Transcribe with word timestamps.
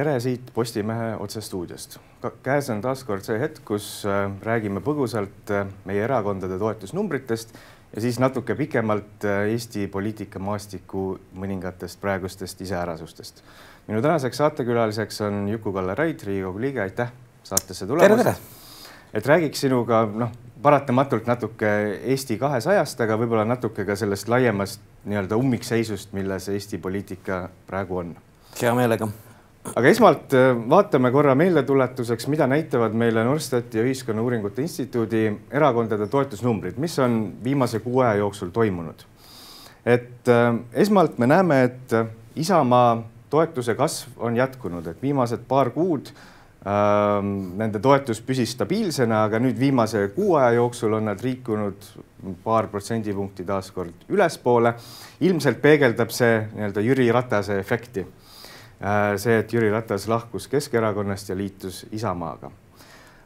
tere 0.00 0.20
siit 0.20 0.50
Postimehe 0.54 1.16
otsestuudiost. 1.20 1.98
käes 2.42 2.70
on 2.70 2.80
taas 2.80 3.02
kord 3.04 3.24
see 3.26 3.36
hetk, 3.40 3.60
kus 3.68 4.06
äh, 4.08 4.30
räägime 4.46 4.80
põgusalt 4.84 5.52
äh, 5.52 5.66
meie 5.84 6.04
erakondade 6.06 6.56
toetusnumbritest 6.58 7.52
ja 7.94 8.00
siis 8.00 8.20
natuke 8.22 8.56
pikemalt 8.56 9.26
äh, 9.28 9.50
Eesti 9.52 9.86
poliitikamaastiku 9.92 11.04
mõningatest 11.36 12.00
praegustest 12.00 12.60
iseärasustest. 12.64 13.44
minu 13.88 14.00
tänaseks 14.02 14.40
saatekülaliseks 14.40 15.20
on 15.20 15.48
Juku-Kalle 15.52 15.94
Raid, 15.94 16.24
Riigikogu 16.24 16.60
liige, 16.60 16.80
aitäh 16.80 17.12
saatesse 17.42 17.86
tulemast. 17.86 18.40
et 19.12 19.26
räägiks 19.26 19.60
sinuga 19.60 20.06
noh, 20.06 20.32
paratamatult 20.62 21.26
natuke 21.26 22.00
Eesti 22.02 22.38
kahesajast, 22.38 23.00
aga 23.00 23.20
võib-olla 23.20 23.44
natuke 23.44 23.84
ka 23.84 23.96
sellest 23.96 24.32
laiemast 24.32 24.80
nii-öelda 25.04 25.36
ummikseisust, 25.36 26.12
milles 26.16 26.48
Eesti 26.48 26.78
poliitika 26.78 27.48
praegu 27.66 28.06
on. 28.06 28.16
hea 28.62 28.74
meelega 28.74 29.08
aga 29.68 29.90
esmalt 29.92 30.34
äh, 30.36 30.54
vaatame 30.70 31.10
korra 31.12 31.34
meeldetuletuseks, 31.38 32.26
mida 32.32 32.46
näitavad 32.50 32.94
meile 32.96 33.24
Norstati 33.24 33.78
ja 33.78 33.84
Ühiskonnauuringute 33.84 34.64
Instituudi 34.64 35.26
erakondade 35.52 36.08
toetusnumbrid, 36.10 36.80
mis 36.80 36.98
on 36.98 37.20
viimase 37.44 37.82
kuu 37.84 38.00
aja 38.00 38.14
jooksul 38.22 38.48
toimunud. 38.54 39.04
et 39.86 40.28
äh, 40.28 40.54
esmalt 40.72 41.18
me 41.18 41.26
näeme, 41.26 41.62
et 41.64 41.94
Isamaa 42.36 43.02
toetuse 43.30 43.74
kasv 43.74 44.08
on 44.16 44.36
jätkunud, 44.36 44.86
et 44.86 45.02
viimased 45.02 45.44
paar 45.48 45.70
kuud 45.70 46.08
äh, 46.08 47.20
nende 47.56 47.78
toetus 47.78 48.20
püsis 48.20 48.54
stabiilsena, 48.56 49.24
aga 49.24 49.38
nüüd 49.38 49.58
viimase 49.60 50.08
kuu 50.14 50.34
aja 50.40 50.56
jooksul 50.56 50.96
on 50.96 51.04
nad 51.10 51.20
liikunud 51.22 51.90
paar 52.44 52.68
protsendipunkti 52.68 53.44
taaskord 53.44 54.08
ülespoole. 54.08 54.74
ilmselt 55.20 55.62
peegeldab 55.62 56.10
see 56.10 56.46
nii-öelda 56.54 56.80
Jüri 56.80 57.12
Ratase 57.12 57.58
efekti 57.60 58.06
Äh, 58.06 58.39
see, 58.80 59.38
et 59.38 59.52
Jüri 59.52 59.70
Ratas 59.70 60.08
lahkus 60.08 60.48
Keskerakonnast 60.48 61.28
ja 61.28 61.36
liitus 61.36 61.84
Isamaaga. 61.92 62.50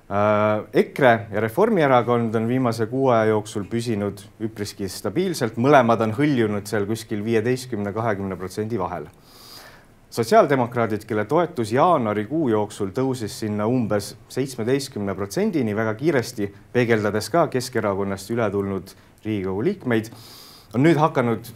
Äh, 0.04 0.64
EKRE 0.72 1.26
ja 1.32 1.40
Reformierakond 1.40 2.34
on 2.34 2.48
viimase 2.48 2.86
kuu 2.86 3.06
aja 3.08 3.30
jooksul 3.30 3.64
püsinud 3.64 4.20
üpriski 4.44 4.84
stabiilselt, 4.90 5.56
mõlemad 5.56 6.02
on 6.04 6.12
hõljunud 6.18 6.68
seal 6.68 6.84
kuskil 6.84 7.22
viieteistkümne, 7.24 7.92
kahekümne 7.92 8.36
protsendi 8.36 8.78
vahel. 8.78 9.06
sotsiaaldemokraadid, 10.14 11.06
kelle 11.08 11.24
toetus 11.24 11.72
jaanuarikuu 11.72 12.48
jooksul 12.48 12.92
tõusis 12.94 13.38
sinna 13.40 13.66
umbes 13.66 14.12
seitsmeteistkümne 14.28 15.14
protsendini 15.14 15.76
väga 15.76 15.94
kiiresti, 15.94 16.52
peegeldades 16.72 17.30
ka 17.30 17.48
Keskerakonnast 17.48 18.30
üle 18.30 18.50
tulnud 18.50 18.92
Riigikogu 19.24 19.64
liikmeid, 19.64 20.10
on 20.74 20.82
nüüd 20.82 21.00
hakanud 21.00 21.48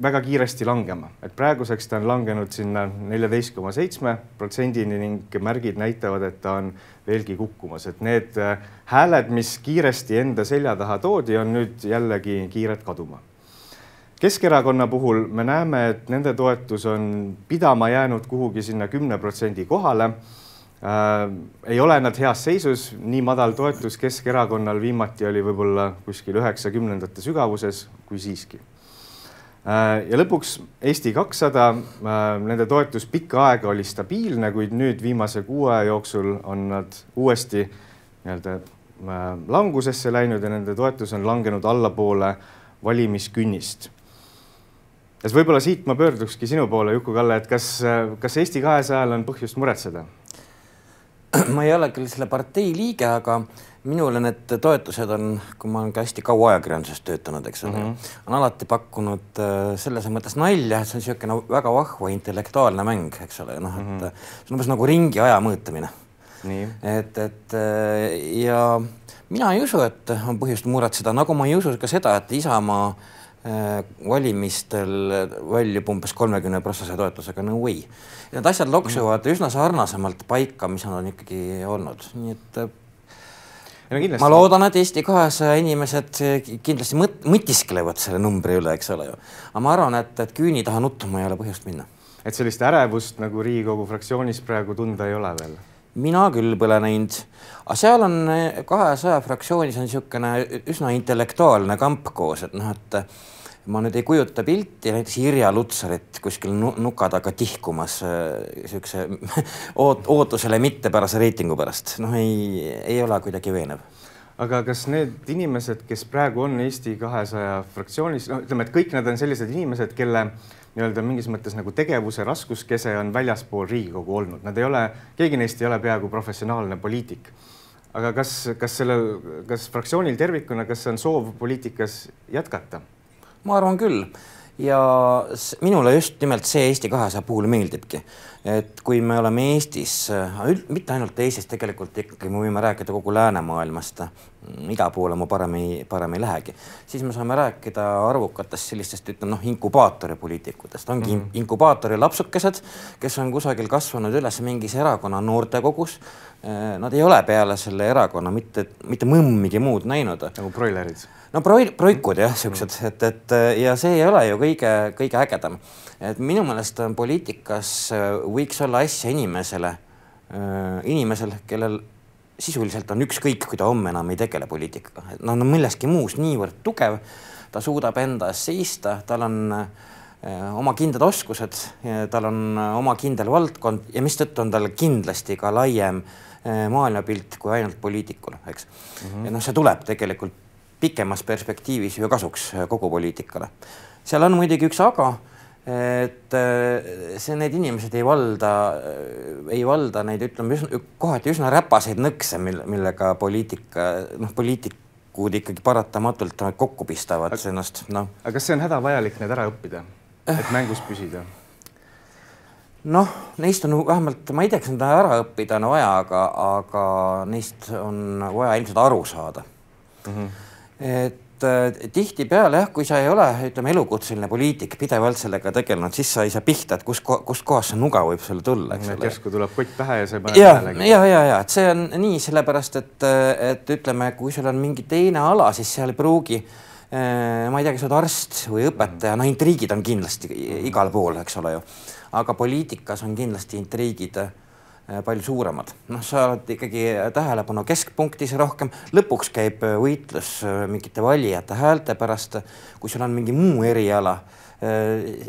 väga 0.00 0.20
kiiresti 0.24 0.66
langema, 0.66 1.10
et 1.22 1.34
praeguseks 1.36 1.88
ta 1.88 1.98
on 2.00 2.06
langenud 2.08 2.52
sinna 2.54 2.86
neljateist 2.86 3.54
koma 3.54 3.72
seitsme 3.74 4.16
protsendini 4.38 4.98
ning 4.98 5.36
märgid 5.44 5.78
näitavad, 5.78 6.24
et 6.26 6.40
ta 6.42 6.56
on 6.60 6.72
veelgi 7.06 7.36
kukkumas, 7.36 7.86
et 7.90 8.00
need 8.00 8.38
äh, 8.40 8.56
hääled, 8.90 9.30
mis 9.34 9.58
kiiresti 9.62 10.18
enda 10.22 10.46
selja 10.48 10.74
taha 10.78 10.98
toodi, 11.02 11.36
on 11.38 11.52
nüüd 11.54 11.84
jällegi 11.86 12.40
kiired 12.50 12.82
kaduma. 12.86 13.20
Keskerakonna 14.22 14.86
puhul 14.86 15.26
me 15.28 15.44
näeme, 15.44 15.88
et 15.90 16.10
nende 16.10 16.34
toetus 16.38 16.86
on 16.86 17.36
pidama 17.48 17.90
jäänud 17.90 18.26
kuhugi 18.30 18.62
sinna 18.62 18.88
kümne 18.88 19.18
protsendi 19.18 19.64
kohale 19.66 20.04
äh,. 20.04 21.30
ei 21.66 21.80
ole 21.80 22.00
nad 22.00 22.18
heas 22.18 22.44
seisus, 22.44 22.92
nii 22.98 23.22
madal 23.22 23.52
toetus 23.58 23.98
Keskerakonnal 23.98 24.80
viimati 24.80 25.26
oli 25.26 25.42
võib-olla 25.42 25.92
kuskil 26.06 26.38
üheksakümnendate 26.38 27.22
sügavuses, 27.22 27.88
kui 28.06 28.18
siiski 28.18 28.60
ja 30.10 30.18
lõpuks 30.18 30.56
Eesti 30.82 31.12
kakssada, 31.14 31.68
äh, 31.70 32.20
nende 32.42 32.66
toetus 32.66 33.06
pikka 33.06 33.44
aega 33.46 33.70
oli 33.70 33.84
stabiilne, 33.86 34.50
kuid 34.54 34.74
nüüd 34.74 35.02
viimase 35.02 35.44
kuu 35.46 35.68
aja 35.70 35.92
jooksul 35.92 36.34
on 36.42 36.68
nad 36.72 36.98
uuesti 37.16 37.62
nii-öelda 37.62 38.56
äh, 38.58 39.24
langusesse 39.48 40.12
läinud 40.12 40.42
ja 40.42 40.50
nende 40.50 40.74
toetus 40.74 41.12
on 41.14 41.26
langenud 41.26 41.64
allapoole 41.64 42.34
valimiskünnist. 42.84 43.90
siis 45.22 45.34
võib-olla 45.34 45.60
siit 45.62 45.86
ma 45.86 45.94
pöördukski 45.94 46.46
sinu 46.50 46.66
poole, 46.66 46.96
Juku-Kalle, 46.98 47.36
et 47.36 47.46
kas, 47.46 47.68
kas 48.18 48.36
Eesti 48.42 48.62
kahesajal 48.64 49.14
on 49.14 49.24
põhjust 49.24 49.56
muretseda? 49.62 50.02
ma 51.54 51.62
ei 51.64 51.70
ole 51.74 51.92
küll 51.94 52.10
selle 52.10 52.26
partei 52.26 52.72
liige, 52.74 53.06
aga 53.06 53.44
minule 53.84 54.20
need 54.22 54.54
toetused 54.62 55.10
on, 55.10 55.32
kui 55.58 55.70
ma 55.70 55.80
olen 55.82 55.92
ka 55.94 56.04
hästi 56.04 56.22
kaua 56.24 56.52
ajakirjanduses 56.52 57.02
töötanud, 57.06 57.46
eks 57.50 57.64
ole 57.64 57.72
mm, 57.76 57.92
-hmm. 57.92 58.10
on 58.26 58.34
alati 58.38 58.66
pakkunud 58.70 59.40
äh, 59.42 59.72
selles 59.76 60.06
mõttes 60.06 60.36
nalja, 60.38 60.80
et 60.80 60.88
see 60.88 60.98
on 60.98 61.02
niisugune 61.02 61.38
väga 61.50 61.72
vahva 61.74 62.10
intellektuaalne 62.14 62.84
mäng, 62.86 63.16
eks 63.24 63.40
ole, 63.42 63.58
noh, 63.60 63.78
et 63.78 63.86
mm 63.86 63.98
-hmm. 63.98 64.10
see 64.10 64.50
on 64.50 64.58
umbes 64.58 64.70
nagu 64.70 64.86
ringi 64.86 65.20
aja 65.20 65.40
mõõtmine. 65.40 65.88
et, 66.82 67.18
et 67.18 67.54
äh, 67.54 68.38
ja 68.42 68.80
mina 69.28 69.52
ei 69.52 69.62
usu, 69.62 69.80
et 69.80 70.10
on 70.10 70.38
põhjust 70.38 70.66
muretseda, 70.66 71.12
nagu 71.12 71.34
ma 71.34 71.46
ei 71.46 71.56
usu 71.56 71.76
ka 71.78 71.86
seda, 71.86 72.16
et 72.16 72.32
Isamaa 72.32 72.88
äh, 73.46 73.84
valimistel 74.08 75.10
väljub 75.50 75.88
umbes 75.88 76.12
kolmekümne 76.12 76.60
protsessi 76.60 76.96
toetusega, 76.96 77.42
no 77.42 77.58
way. 77.58 77.82
Need 78.32 78.46
asjad 78.46 78.68
loksuvad 78.68 79.24
mm 79.24 79.30
-hmm. 79.30 79.34
üsna 79.34 79.50
sarnasemalt 79.50 80.22
paika, 80.28 80.68
mis 80.68 80.84
nad 80.84 80.94
on 80.94 81.06
ikkagi 81.06 81.64
olnud, 81.66 81.98
nii 82.14 82.30
et 82.30 82.81
no, 83.92 84.20
ma 84.22 84.30
loodan, 84.32 84.66
et 84.68 84.78
Eesti 84.80 85.04
kahesaja 85.06 85.56
inimesed 85.60 86.22
kindlasti 86.64 86.98
mõt-, 86.98 87.18
mõtisklevad 87.28 88.00
selle 88.02 88.20
numbri 88.22 88.58
üle, 88.60 88.76
eks 88.76 88.92
ole 88.94 89.10
ju. 89.10 89.18
aga 89.52 89.64
ma 89.64 89.74
arvan, 89.76 89.98
et, 90.00 90.14
et 90.24 90.32
küüni 90.36 90.64
taha 90.66 90.82
nutma 90.84 91.22
ei 91.22 91.28
ole 91.28 91.38
põhjust 91.40 91.68
minna. 91.68 91.86
et 92.24 92.36
sellist 92.36 92.62
ärevust 92.62 93.20
nagu 93.22 93.44
Riigikogu 93.44 93.86
fraktsioonis 93.90 94.42
praegu 94.46 94.76
tunda 94.78 95.08
ei 95.10 95.18
ole 95.18 95.34
veel? 95.40 95.58
mina 96.02 96.24
küll 96.32 96.56
pole 96.56 96.78
näinud, 96.80 97.18
aga 97.66 97.76
seal 97.76 98.06
on 98.06 98.16
kahesaja 98.68 99.20
fraktsioonis 99.24 99.76
on 99.76 99.88
niisugune 99.88 100.32
üsna 100.72 100.94
intellektuaalne 100.96 101.76
kamp 101.80 102.08
koos, 102.16 102.46
et 102.48 102.56
noh, 102.56 102.72
et 102.72 103.02
ma 103.66 103.82
nüüd 103.84 103.94
ei 103.94 104.02
kujuta 104.02 104.42
pilti 104.42 104.90
näiteks 104.94 105.16
Irja 105.22 105.52
Lutsarit 105.54 106.18
kuskil 106.22 106.54
nuka 106.56 107.08
taga 107.12 107.30
tihkumas 107.30 108.00
niisuguse 108.02 109.06
oot-, 109.84 110.08
ootusele 110.10 110.58
mittepärase 110.62 111.20
reitingu 111.22 111.56
pärast, 111.58 111.98
noh, 112.02 112.14
ei, 112.18 112.64
ei 112.82 113.02
ole 113.02 113.20
kuidagi 113.22 113.54
veenev 113.54 113.84
aga 114.42 114.62
kas 114.66 114.86
need 114.90 115.28
inimesed, 115.30 115.84
kes 115.88 116.04
praegu 116.10 116.46
on 116.46 116.58
Eesti 116.64 116.96
kahesaja 117.00 117.60
fraktsioonis, 117.74 118.28
no 118.32 118.40
ütleme, 118.42 118.66
et 118.66 118.74
kõik 118.74 118.94
nad 118.96 119.06
on 119.06 119.18
sellised 119.20 119.50
inimesed, 119.52 119.94
kelle 119.98 120.24
nii-öelda 120.72 121.04
mingis 121.04 121.28
mõttes 121.30 121.54
nagu 121.56 121.74
tegevuse 121.76 122.24
raskuskese 122.24 122.94
on 122.98 123.12
väljaspool 123.14 123.66
Riigikogu 123.68 124.16
olnud, 124.22 124.46
nad 124.46 124.56
ei 124.58 124.66
ole, 124.66 124.86
keegi 125.18 125.40
neist 125.40 125.60
ei 125.60 125.68
ole 125.68 125.78
peaaegu 125.82 126.08
professionaalne 126.12 126.80
poliitik. 126.80 127.28
aga 127.92 128.14
kas, 128.16 128.54
kas 128.58 128.78
sellel, 128.80 129.20
kas 129.46 129.68
fraktsioonil 129.70 130.16
tervikuna, 130.16 130.64
kas 130.64 130.86
on 130.88 130.98
soov 130.98 131.34
poliitikas 131.38 132.08
jätkata? 132.32 132.80
Ma 133.44 133.56
arvan 133.56 133.78
küll. 133.80 134.04
Ja 134.62 134.78
minule 135.64 135.94
just 135.94 136.20
nimelt 136.20 136.46
see 136.46 136.68
Eesti 136.68 136.90
kahesaja 136.92 137.24
puhul 137.26 137.48
meeldibki, 137.50 138.02
et 138.44 138.80
kui 138.82 139.00
me 139.00 139.18
oleme 139.18 139.44
Eestis, 139.52 140.10
mitte 140.68 140.92
ainult 140.92 141.18
Eestis, 141.22 141.46
tegelikult 141.50 141.98
ikkagi 142.02 142.30
me 142.30 142.42
võime 142.42 142.62
rääkida 142.64 142.94
kogu 142.94 143.14
läänemaailmast, 143.14 144.02
ida 144.74 144.88
poole 144.90 145.14
ma 145.18 145.28
parem 145.30 145.54
ei, 145.60 145.76
parem 145.88 146.16
ei 146.16 146.24
lähegi, 146.24 146.54
siis 146.86 147.04
me 147.06 147.14
saame 147.14 147.36
rääkida 147.38 147.84
arvukatest 148.08 148.72
sellistest, 148.72 149.14
ütleme 149.14 149.36
noh, 149.36 149.46
inkubaatori 149.46 150.18
poliitikutest, 150.18 150.90
ongi 150.90 151.14
mm 151.14 151.20
-hmm. 151.20 151.38
inkubaatori 151.44 151.96
lapsukesed, 151.96 152.62
kes 153.00 153.18
on 153.18 153.32
kusagil 153.32 153.68
kasvanud 153.68 154.14
üles 154.14 154.40
mingis 154.40 154.74
erakonna 154.74 155.20
noortekogus. 155.20 156.00
Nad 156.78 156.92
ei 156.92 157.02
ole 157.02 157.22
peale 157.22 157.56
selle 157.56 157.86
erakonna 157.88 158.30
mitte, 158.30 158.66
mitte 158.84 159.06
mõmmigi 159.06 159.58
muud 159.58 159.84
näinud. 159.86 160.22
nagu 160.36 160.50
broilerid 160.50 161.06
no 161.32 161.40
proi-, 161.40 161.70
proikud 161.76 162.20
jah, 162.22 162.34
siuksed, 162.36 162.76
et, 162.88 163.06
et 163.08 163.34
ja 163.62 163.76
see 163.80 163.96
ei 163.98 164.04
ole 164.06 164.24
ju 164.28 164.38
kõige, 164.40 164.72
kõige 164.98 165.20
ägedam. 165.22 165.58
et 166.02 166.18
minu 166.18 166.42
meelest 166.44 166.80
on 166.82 166.96
poliitikas 166.98 167.92
äh, 167.94 168.16
võiks 168.34 168.60
olla 168.64 168.82
asja 168.84 169.12
inimesele, 169.12 169.72
äh, 170.32 170.80
inimesel, 170.90 171.34
kellel 171.46 171.80
sisuliselt 172.42 172.90
on 172.90 173.04
ükskõik, 173.04 173.46
kui 173.46 173.60
ta 173.60 173.68
homme 173.68 173.92
enam 173.92 174.10
ei 174.10 174.18
tegele 174.18 174.48
poliitikaga, 174.50 175.04
et 175.14 175.22
noh, 175.22 175.36
no 175.38 175.46
milleski 175.46 175.90
muus 175.90 176.16
niivõrd 176.18 176.62
tugev, 176.66 176.98
ta 177.52 177.60
suudab 177.62 177.98
enda 178.02 178.32
eest 178.32 178.50
seista, 178.50 178.96
tal 179.06 179.26
on 179.28 179.38
äh, 179.56 179.66
oma 180.56 180.74
kindlad 180.78 181.02
oskused, 181.06 181.58
tal 182.10 182.28
on 182.28 182.58
oma 182.58 182.94
kindel 182.98 183.30
valdkond 183.30 183.90
ja 183.94 184.02
mistõttu 184.02 184.44
on 184.44 184.52
tal 184.54 184.68
kindlasti 184.70 185.34
ka 185.36 185.50
laiem 185.50 185.98
maailmapilt 186.42 187.36
kui 187.38 187.52
ainult 187.54 187.76
poliitikul, 187.80 188.34
eks 188.50 188.66
mm. 188.66 189.08
-hmm. 189.08 189.26
ja 189.26 189.32
noh, 189.34 189.42
see 189.42 189.54
tuleb 189.54 189.84
tegelikult 189.86 190.40
pikemas 190.82 191.22
perspektiivis 191.22 191.98
ju 191.98 192.08
kasuks 192.08 192.54
äh, 192.54 192.68
kogu 192.68 192.90
poliitikale. 192.90 193.48
seal 194.04 194.22
on 194.26 194.34
muidugi 194.34 194.66
üks 194.66 194.80
aga, 194.82 195.12
et 195.66 196.34
äh, 196.34 197.18
see, 197.22 197.36
need 197.38 197.54
inimesed 197.54 197.94
ei 197.94 198.02
valda, 198.06 198.52
äh, 198.82 199.42
ei 199.54 199.62
valda 199.66 200.02
neid, 200.06 200.24
ütleme 200.26 200.56
üsna, 200.58 200.80
kohati 201.02 201.30
üsna 201.30 201.52
räpaseid 201.54 202.00
nõkse, 202.02 202.40
mille, 202.42 202.66
millega 202.66 203.12
poliitika, 203.20 203.92
noh, 204.18 204.32
poliitikud 204.34 205.38
ikkagi 205.38 205.62
paratamatult 205.62 206.42
kokku 206.58 206.88
pistavad 206.88 207.30
aga, 207.30 207.44
ennast, 207.52 207.84
noh. 207.94 208.10
aga 208.24 208.34
kas 208.34 208.48
see 208.48 208.56
on 208.56 208.64
hädavajalik 208.66 209.22
need 209.22 209.36
ära 209.36 209.46
õppida, 209.52 209.84
et 210.26 210.50
mängus 210.54 210.82
püsida? 210.88 211.22
noh, 212.82 213.16
neist 213.38 213.62
on 213.68 213.78
vähemalt, 213.86 214.34
ma 214.34 214.42
ei 214.42 214.50
tea, 214.50 214.58
kas 214.62 214.74
nad 214.74 214.82
ära 214.88 215.20
õppida 215.22 215.60
on 215.62 215.70
vaja, 215.70 215.90
aga, 216.02 216.24
aga 216.58 216.86
neist 217.30 217.70
on 217.78 218.24
vaja 218.34 218.56
ilmselt 218.58 218.82
aru 218.82 219.04
saada 219.06 219.44
mm. 220.06 220.14
-hmm. 220.16 220.28
et 220.90 221.20
äh, 221.46 221.90
tihtipeale 221.92 222.62
jah, 222.62 222.70
kui 222.74 222.86
sa 222.88 222.98
ei 223.02 223.08
ole, 223.10 223.26
ütleme, 223.48 223.72
elukutseline 223.74 224.28
poliitik, 224.30 224.76
pidevalt 224.80 225.20
sellega 225.20 225.52
tegelenud, 225.54 225.94
siis 225.96 226.10
sa 226.16 226.26
ei 226.26 226.32
saa 226.34 226.44
pihta, 226.46 226.78
et 226.78 226.86
kus, 226.86 227.02
kust 227.02 227.46
kohast 227.48 227.74
see 227.74 227.80
nuga 227.80 228.04
võib 228.06 228.22
sulle 228.24 228.44
tulla, 228.46 228.78
eks 228.78 228.92
ole. 228.94 229.08
järsku 229.08 229.32
tuleb 229.34 229.54
kott 229.56 229.76
pähe 229.78 230.02
ja 230.02 230.10
sa 230.10 230.18
ei 230.18 230.26
pane 230.26 230.36
tähelegi. 230.38 230.90
ja, 230.90 231.04
ja, 231.08 231.22
ja 231.30 231.38
et 231.44 231.54
see 231.54 231.68
on 231.70 231.86
nii, 232.02 232.18
sellepärast 232.22 232.82
et, 232.82 233.08
et 233.52 233.72
ütleme, 233.78 234.12
kui 234.18 234.34
sul 234.34 234.50
on 234.50 234.60
mingi 234.60 234.86
teine 234.88 235.22
ala, 235.22 235.52
siis 235.56 235.72
seal 235.78 235.94
ei 235.94 235.98
pruugi 235.98 236.38
äh, 236.42 237.48
ma 237.52 237.62
ei 237.62 237.66
tea, 237.66 237.74
kas 237.74 237.84
sa 237.86 237.90
oled 237.90 237.98
arst 238.02 238.44
või 238.52 238.68
õpetaja, 238.70 239.16
no 239.18 239.26
intriigid 239.28 239.74
on 239.74 239.82
kindlasti 239.86 240.30
igal 240.68 240.92
pool, 240.94 241.22
eks 241.24 241.40
ole 241.42 241.56
ju 241.58 241.66
aga 242.12 242.34
poliitikas 242.36 243.02
on 243.06 243.14
kindlasti 243.16 243.56
intriigid 243.60 244.18
äh, 244.20 244.32
palju 245.04 245.22
suuremad. 245.22 245.72
noh, 245.88 246.02
sa 246.02 246.26
oled 246.30 246.48
ikkagi 246.56 246.84
tähelepanu 247.14 247.64
keskpunktis 247.64 248.34
rohkem, 248.38 248.70
lõpuks 248.92 249.30
käib 249.34 249.62
äh, 249.66 249.76
võitlus 249.80 250.40
äh, 250.46 250.64
mingite 250.70 251.02
valijate 251.02 251.54
häälte 251.58 251.94
pärast. 251.94 252.40
kui 252.80 252.90
sul 252.90 253.04
on 253.04 253.14
mingi 253.14 253.32
muu 253.32 253.62
eriala, 253.64 254.18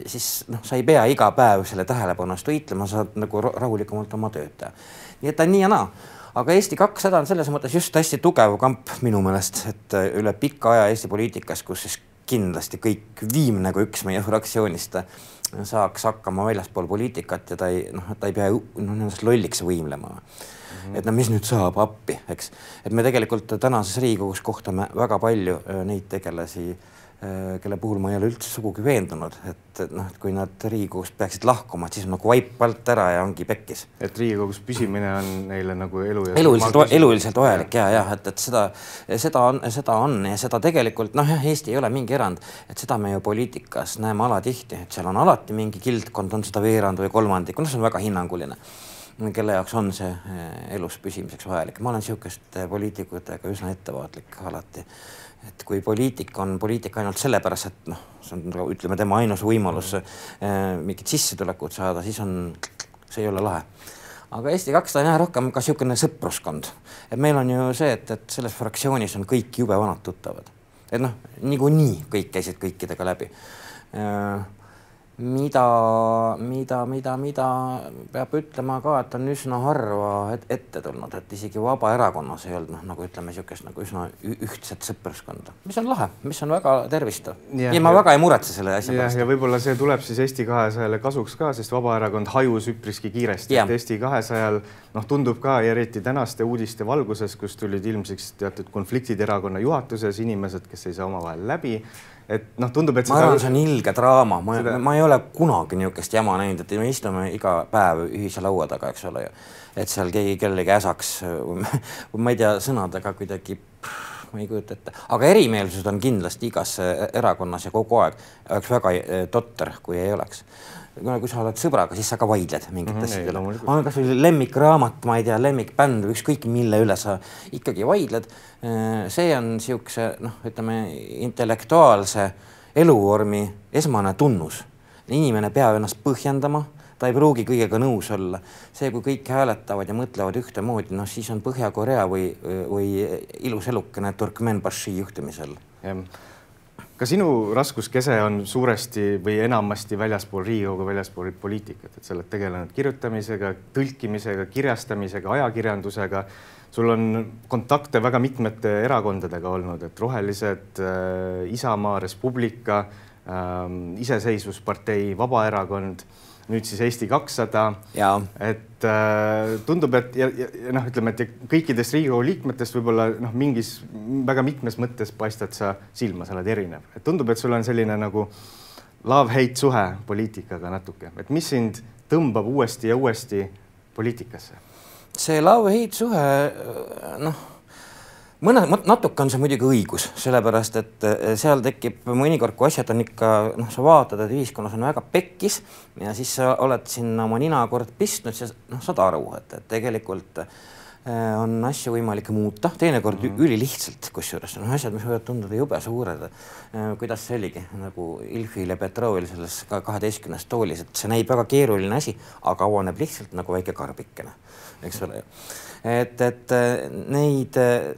siis 0.05 0.43
noh, 0.53 0.61
sa 0.61 0.77
ei 0.77 0.83
pea 0.85 1.07
iga 1.09 1.31
päev 1.33 1.63
selle 1.65 1.87
tähelepanu 1.89 2.35
eest 2.35 2.49
võitlema, 2.49 2.85
saad 2.89 3.15
nagu 3.17 3.41
rahulikumalt 3.41 4.13
oma 4.13 4.29
tööd 4.33 4.51
teha. 4.57 4.69
nii 5.21 5.31
et 5.31 5.37
ta 5.37 5.47
on 5.47 5.53
nii 5.55 5.63
ja 5.63 5.69
naa 5.73 5.87
aga 6.37 6.53
Eesti 6.53 6.77
kakssada 6.77 7.17
on 7.21 7.29
selles 7.29 7.49
mõttes 7.53 7.73
just 7.73 7.95
hästi 7.97 8.19
tugev 8.21 8.57
kamp 8.61 8.93
minu 9.05 9.21
meelest, 9.25 9.63
et 9.69 9.97
üle 10.21 10.33
pika 10.37 10.73
aja 10.73 10.87
Eesti 10.91 11.09
poliitikas, 11.09 11.63
kus 11.65 11.87
siis 11.87 11.97
kindlasti 12.29 12.79
kõik 12.81 13.25
viimne 13.33 13.73
kui 13.73 13.87
üks 13.87 14.05
meie 14.07 14.21
fraktsioonist 14.23 15.01
saaks 15.67 16.07
hakkama 16.09 16.45
väljaspool 16.49 16.87
poliitikat 16.87 17.53
ja 17.53 17.57
ta 17.59 17.69
ei 17.71 17.85
noh, 17.93 18.13
ta 18.19 18.29
ei 18.29 18.35
pea 18.35 18.49
noh, 18.51 18.95
ennast 18.95 19.23
lolliks 19.23 19.63
võimlema 19.65 20.09
mm. 20.09 20.17
-hmm. 20.19 20.97
et 20.97 21.05
no 21.05 21.15
mis 21.15 21.29
nüüd 21.33 21.45
saab 21.47 21.77
appi, 21.81 22.19
eks, 22.29 22.51
et 22.85 22.93
me 22.93 23.05
tegelikult 23.05 23.55
tänases 23.59 24.01
Riigikogus 24.03 24.41
kohtame 24.41 24.89
väga 24.95 25.19
palju 25.19 25.59
äh, 25.61 25.83
neid 25.85 26.09
tegelasi 26.09 26.73
kelle 27.63 27.77
puhul 27.79 27.99
ma 28.03 28.11
ei 28.11 28.17
ole 28.17 28.27
üldse 28.31 28.49
sugugi 28.49 28.83
veendunud, 28.83 29.35
et 29.47 29.81
noh, 29.93 30.07
et 30.09 30.17
kui 30.21 30.33
nad 30.35 30.65
Riigikogust 30.69 31.15
peaksid 31.17 31.45
lahkuma, 31.47 31.87
et 31.87 31.97
siis 31.97 32.07
on 32.07 32.13
nagu 32.15 32.29
vaip 32.29 32.61
alt 32.65 32.89
ära 32.93 33.05
ja 33.15 33.23
ongi 33.23 33.45
pekkis. 33.47 33.85
et 33.99 34.17
Riigikogus 34.19 34.59
püsimine 34.65 35.11
on 35.17 35.29
neile 35.51 35.75
nagu 35.77 36.03
elu 36.03 36.25
ja 36.29 36.35
eluliselt, 36.41 36.79
eluliselt 36.91 37.39
vajalik 37.39 37.77
ja, 37.79 37.87
ja 37.93 38.03
et, 38.15 38.27
et 38.27 38.43
seda, 38.43 38.65
seda 39.15 39.45
on, 39.51 39.61
seda 39.73 39.97
on 40.03 40.17
ja 40.29 40.37
seda 40.41 40.59
tegelikult 40.63 41.15
noh, 41.19 41.29
jah, 41.35 41.45
Eesti 41.53 41.73
ei 41.73 41.79
ole 41.79 41.89
mingi 41.93 42.17
erand, 42.17 42.41
et 42.69 42.83
seda 42.83 42.97
me 43.01 43.13
ju 43.13 43.23
poliitikas 43.23 43.97
näeme 44.03 44.27
alatihti, 44.27 44.83
et 44.83 44.97
seal 44.97 45.07
on 45.09 45.21
alati 45.23 45.55
mingi 45.55 45.81
kildkond, 45.83 46.33
on 46.37 46.45
seda 46.47 46.63
veerand 46.63 47.01
või 47.03 47.13
kolmandik, 47.13 47.59
noh, 47.59 47.69
see 47.69 47.79
on 47.79 47.87
väga 47.87 48.03
hinnanguline 48.03 48.59
kelle 49.33 49.53
jaoks 49.53 49.73
on 49.77 49.91
see 49.93 50.09
eh, 50.09 50.75
elus 50.75 50.97
püsimiseks 51.01 51.45
vajalik. 51.47 51.79
ma 51.79 51.91
olen 51.91 52.01
niisuguste 52.01 52.67
poliitikutega 52.67 53.51
üsna 53.51 53.69
ettevaatlik 53.71 54.39
alati 54.49 54.81
et 55.47 55.65
kui 55.67 55.81
poliitik 55.83 56.31
on 56.39 56.55
poliitik 56.59 56.97
ainult 57.01 57.19
sellepärast, 57.19 57.69
et 57.69 57.91
noh, 57.91 57.99
see 58.23 58.37
on 58.37 58.71
ütleme, 58.71 58.97
tema 58.99 59.19
ainus 59.21 59.43
võimalus 59.45 59.93
äh, 59.99 60.05
mingit 60.79 61.09
sissetulekut 61.09 61.75
saada, 61.75 62.03
siis 62.05 62.19
on, 62.23 62.53
see 63.09 63.25
ei 63.25 63.29
ole 63.31 63.43
lahe. 63.43 63.63
aga 64.33 64.49
Eesti 64.49 64.73
kakssada 64.73 65.03
on 65.03 65.11
jah 65.11 65.19
rohkem 65.21 65.51
ka 65.53 65.61
niisugune 65.61 65.97
sõpruskond, 65.99 66.71
et 67.11 67.19
meil 67.19 67.37
on 67.37 67.53
ju 67.53 67.69
see, 67.77 67.91
et, 67.97 68.15
et 68.15 68.37
selles 68.39 68.55
fraktsioonis 68.55 69.17
on 69.19 69.27
kõik 69.29 69.61
jube 69.63 69.77
vanad 69.77 70.01
tuttavad, 70.05 70.49
et 70.89 71.01
noh, 71.01 71.15
niikuinii 71.41 72.03
kõik 72.13 72.33
käisid 72.33 72.59
kõikidega 72.61 73.11
läbi. 73.13 73.29
Äh, 73.93 74.62
mida, 75.17 76.37
mida, 76.39 76.79
mida, 76.89 77.13
mida 77.17 77.47
peab 78.13 78.31
ütlema 78.37 78.79
ka, 78.81 78.95
et 79.03 79.13
on 79.17 79.27
üsna 79.29 79.59
harva 79.61 80.13
et, 80.33 80.45
ette 80.55 80.81
tulnud, 80.81 81.13
et 81.13 81.35
isegi 81.37 81.61
Vabaerakonnas 81.61 82.47
ei 82.49 82.55
olnud 82.57 82.73
noh, 82.73 82.81
nagu 82.89 83.05
ütleme, 83.05 83.29
niisugust 83.29 83.67
nagu 83.67 83.83
üsna 83.83 84.07
ühtset 84.23 84.81
sõpruskonda, 84.87 85.53
mis 85.69 85.77
on 85.77 85.89
lahe, 85.91 86.07
mis 86.25 86.41
on 86.45 86.55
väga 86.55 86.73
tervistav. 86.89 87.37
ja 87.53 87.73
ma 87.77 87.93
ja, 87.93 87.97
väga 87.99 88.15
ei 88.15 88.21
muretse 88.23 88.55
selle 88.55 88.73
asja 88.79 88.95
pärast. 88.95 89.19
ja 89.21 89.27
võib-olla 89.29 89.59
see 89.61 89.77
tuleb 89.77 90.01
siis 90.05 90.23
Eesti 90.25 90.47
kahesajale 90.49 90.97
kasuks 91.03 91.37
ka, 91.37 91.51
sest 91.53 91.75
Vabaerakond 91.75 92.33
hajus 92.33 92.71
üpriski 92.73 93.13
kiiresti, 93.13 93.59
et 93.61 93.75
Eesti 93.77 93.99
kahesajal 94.01 94.63
noh, 94.97 95.05
tundub 95.09 95.37
ka 95.43 95.59
eriti 95.61 96.01
tänaste 96.01 96.47
uudiste 96.47 96.87
valguses, 96.89 97.37
kus 97.37 97.53
tulid 97.59 97.85
ilmsiks 97.85 98.33
teatud 98.41 98.73
konfliktid 98.73 99.21
erakonna 99.21 99.61
juhatuses, 99.61 100.23
inimesed, 100.25 100.65
kes 100.71 100.89
ei 100.89 100.97
saa 100.97 101.05
omavahel 101.05 101.45
läbi 101.53 101.77
et 102.29 102.45
noh, 102.61 102.71
tundub, 102.73 102.97
et 102.97 103.09
ma 103.11 103.19
arvan, 103.19 103.41
see 103.41 103.51
on 103.51 103.57
ilge 103.59 103.93
draama, 103.95 104.39
ma 104.43 104.57
seda..., 104.59 104.77
ma 104.81 104.95
ei 104.97 105.03
ole 105.03 105.19
kunagi 105.35 105.79
niisugust 105.79 106.15
jama 106.15 106.37
näinud, 106.41 106.63
et 106.63 106.73
me 106.79 106.87
istume 106.89 107.27
iga 107.33 107.57
päev 107.71 108.05
ühise 108.07 108.43
laua 108.43 108.67
taga, 108.71 108.93
eks 108.93 109.05
ole 109.11 109.25
ju. 109.25 109.35
et 109.83 109.89
seal 109.91 110.11
keegi 110.13 110.37
kellelegi 110.41 110.75
äsaks 110.75 111.13
ma 112.23 112.33
ei 112.33 112.39
tea, 112.39 112.55
sõnadega 112.63 113.13
kuidagi 113.17 113.57
ma 114.33 114.41
ei 114.41 114.47
kujuta 114.49 114.77
ette, 114.77 114.93
aga 115.13 115.29
erimeelsused 115.29 115.87
on 115.89 115.99
kindlasti 116.01 116.49
igas 116.49 116.77
erakonnas 117.13 117.67
ja 117.67 117.73
kogu 117.73 117.99
aeg 118.01 118.15
oleks 118.49 118.71
väga 118.77 118.93
eh, 118.97 119.27
totter, 119.31 119.75
kui 119.83 119.99
ei 120.01 120.13
oleks 120.13 120.45
kui 120.93 121.29
sa 121.29 121.41
oled 121.41 121.57
sõbraga, 121.57 121.95
siis 121.97 122.09
sa 122.13 122.19
ka 122.21 122.27
vaidled 122.29 122.67
mingite 122.71 122.93
mm 122.93 123.01
-hmm, 123.01 123.09
asjadele. 123.09 123.59
on 123.67 123.83
kasvõi 123.83 124.21
lemmikraamat, 124.21 125.05
ma 125.05 125.17
ei 125.17 125.23
tea, 125.23 125.41
lemmikbänd 125.41 126.05
või 126.05 126.13
ükskõik 126.13 126.45
mille 126.45 126.81
üle 126.83 126.95
sa 126.95 127.19
ikkagi 127.51 127.85
vaidled. 127.85 128.27
Äh, 128.63 129.09
see 129.09 129.37
on 129.37 129.57
niisuguse 129.57 130.15
noh, 130.19 130.37
ütleme 130.45 130.93
intellektuaalse 131.25 132.31
eluvormi 132.75 133.53
esmane 133.73 134.13
tunnus. 134.13 134.63
inimene 135.09 135.49
peab 135.49 135.75
ennast 135.75 135.97
põhjendama, 136.03 136.63
ta 136.97 137.07
ei 137.07 137.13
pruugi 137.13 137.43
kõigega 137.43 137.77
nõus 137.77 138.11
olla. 138.11 138.39
see, 138.73 138.91
kui 138.91 139.01
kõik 139.01 139.29
hääletavad 139.29 139.87
ja 139.87 139.93
mõtlevad 139.93 140.35
ühtemoodi, 140.35 140.91
noh 140.91 141.07
siis 141.07 141.29
on 141.29 141.41
Põhja-Korea 141.41 142.05
või, 142.07 142.35
või 142.69 143.07
ilus 143.39 143.67
elukene 143.67 144.13
Turkmenbaši 144.13 144.97
juhtimisel. 144.97 145.57
jah 145.83 145.97
ka 147.03 147.07
sinu 147.09 147.51
raskuskese 147.51 148.15
on 148.23 148.45
suuresti 148.47 149.17
või 149.19 149.41
enamasti 149.43 149.97
väljaspool 149.99 150.45
Riigikogu, 150.47 150.85
väljaspool 150.87 151.33
poliitikat, 151.35 151.97
et 151.99 152.07
sa 152.07 152.13
oled 152.15 152.29
tegelenud 152.31 152.71
kirjutamisega, 152.71 153.49
tõlkimisega, 153.75 154.45
kirjastamisega, 154.53 155.33
ajakirjandusega. 155.35 156.23
sul 156.71 156.89
on 156.89 157.03
kontakte 157.47 157.99
väga 158.01 158.19
mitmete 158.19 158.71
erakondadega 158.85 159.49
olnud, 159.49 159.83
et 159.83 159.99
Rohelised 159.99 160.79
äh,, 160.79 161.51
Isamaa, 161.51 161.99
Res 161.99 162.15
Publica 162.15 162.79
äh,, 162.79 163.99
Iseseisvuspartei, 163.99 165.17
Vabaerakond 165.17 166.05
nüüd 166.51 166.67
siis 166.67 166.81
Eesti 166.83 167.07
kakssada. 167.07 167.73
et 168.39 168.87
äh, 168.87 169.53
tundub, 169.65 169.93
et 169.93 170.15
ja, 170.15 170.27
ja, 170.27 170.47
ja 170.65 170.73
noh, 170.75 170.87
ütleme, 170.89 171.13
et 171.13 171.37
kõikidest 171.51 171.95
Riigikogu 171.95 172.25
liikmetest 172.27 172.75
võib-olla 172.77 173.07
noh, 173.19 173.31
mingis 173.33 173.77
väga 174.27 174.43
mitmes 174.43 174.77
mõttes 174.81 175.13
paistad 175.15 175.55
sa 175.55 175.75
silma, 175.93 176.25
sa 176.25 176.35
oled 176.35 176.47
erinev, 176.47 176.83
et 176.95 177.03
tundub, 177.03 177.29
et 177.31 177.39
sul 177.39 177.55
on 177.55 177.63
selline 177.63 177.97
nagu 177.99 178.27
love-hate 179.03 179.59
suhe 179.59 179.85
poliitikaga 180.07 180.71
natuke, 180.73 181.13
et 181.19 181.31
mis 181.33 181.47
sind 181.55 181.79
tõmbab 182.11 182.47
uuesti 182.49 182.91
ja 182.91 182.99
uuesti 182.99 183.47
poliitikasse? 183.95 184.59
see 185.13 185.41
love-hate 185.41 185.93
suhe, 185.93 186.27
noh 187.21 187.52
mõne, 188.43 188.63
natuke 188.87 189.23
on 189.23 189.31
see 189.31 189.41
muidugi 189.41 189.67
õigus, 189.67 190.09
sellepärast 190.19 190.77
et 190.81 191.07
eh, 191.07 191.33
seal 191.39 191.63
tekib 191.65 192.03
mõnikord, 192.09 192.55
kui 192.57 192.69
asjad 192.69 192.91
on 192.93 193.03
ikka 193.03 193.31
noh, 193.59 193.71
sa 193.73 193.85
vaatad, 193.85 194.25
et 194.25 194.35
ühiskonnas 194.35 194.75
on 194.77 194.85
väga 194.89 195.03
pekkis 195.13 195.61
ja 196.01 196.13
siis 196.17 196.35
sa 196.39 196.53
oled 196.63 196.85
sinna 196.91 197.27
oma 197.27 197.39
nina 197.41 197.63
kord 197.71 197.93
pistnud, 197.97 198.35
siis 198.37 198.53
noh, 198.71 198.81
saad 198.83 199.01
aru, 199.03 199.25
et, 199.39 199.59
et 199.59 199.67
tegelikult 199.75 200.43
eh, 200.43 200.57
on 201.37 201.57
asju 201.67 201.91
võimalik 201.97 202.29
muuta, 202.31 202.69
teinekord 202.79 203.19
mm 203.19 203.29
-hmm. 203.29 203.41
ülilihtsalt, 203.43 204.09
kusjuures 204.15 204.55
noh, 204.57 204.71
asjad, 204.71 204.93
mis 204.93 205.03
võivad 205.03 205.25
tunduda 205.27 205.55
jube 205.55 205.81
suured. 205.81 206.23
Eh, 206.23 206.93
kuidas 206.99 207.27
see 207.27 207.37
oligi 207.37 207.63
nagu 207.81 208.21
Ilfil 208.23 208.69
ja 208.69 208.77
Petrovil 208.77 209.27
selles 209.27 209.65
kaheteistkümnes 209.67 210.45
toolis, 210.45 210.79
et 210.79 210.95
see 210.95 211.11
näib 211.11 211.27
väga 211.29 211.45
keeruline 211.45 211.95
asi, 211.95 212.15
aga 212.41 212.65
avaneb 212.65 212.99
lihtsalt 212.99 213.33
nagu 213.33 213.53
väike 213.53 213.73
karbikene, 213.73 214.31
eks 214.83 215.01
ole 215.01 215.23
et, 215.83 216.21
et 216.21 216.51
äh, 216.55 216.85
neid 217.11 217.57
äh, 217.59 217.91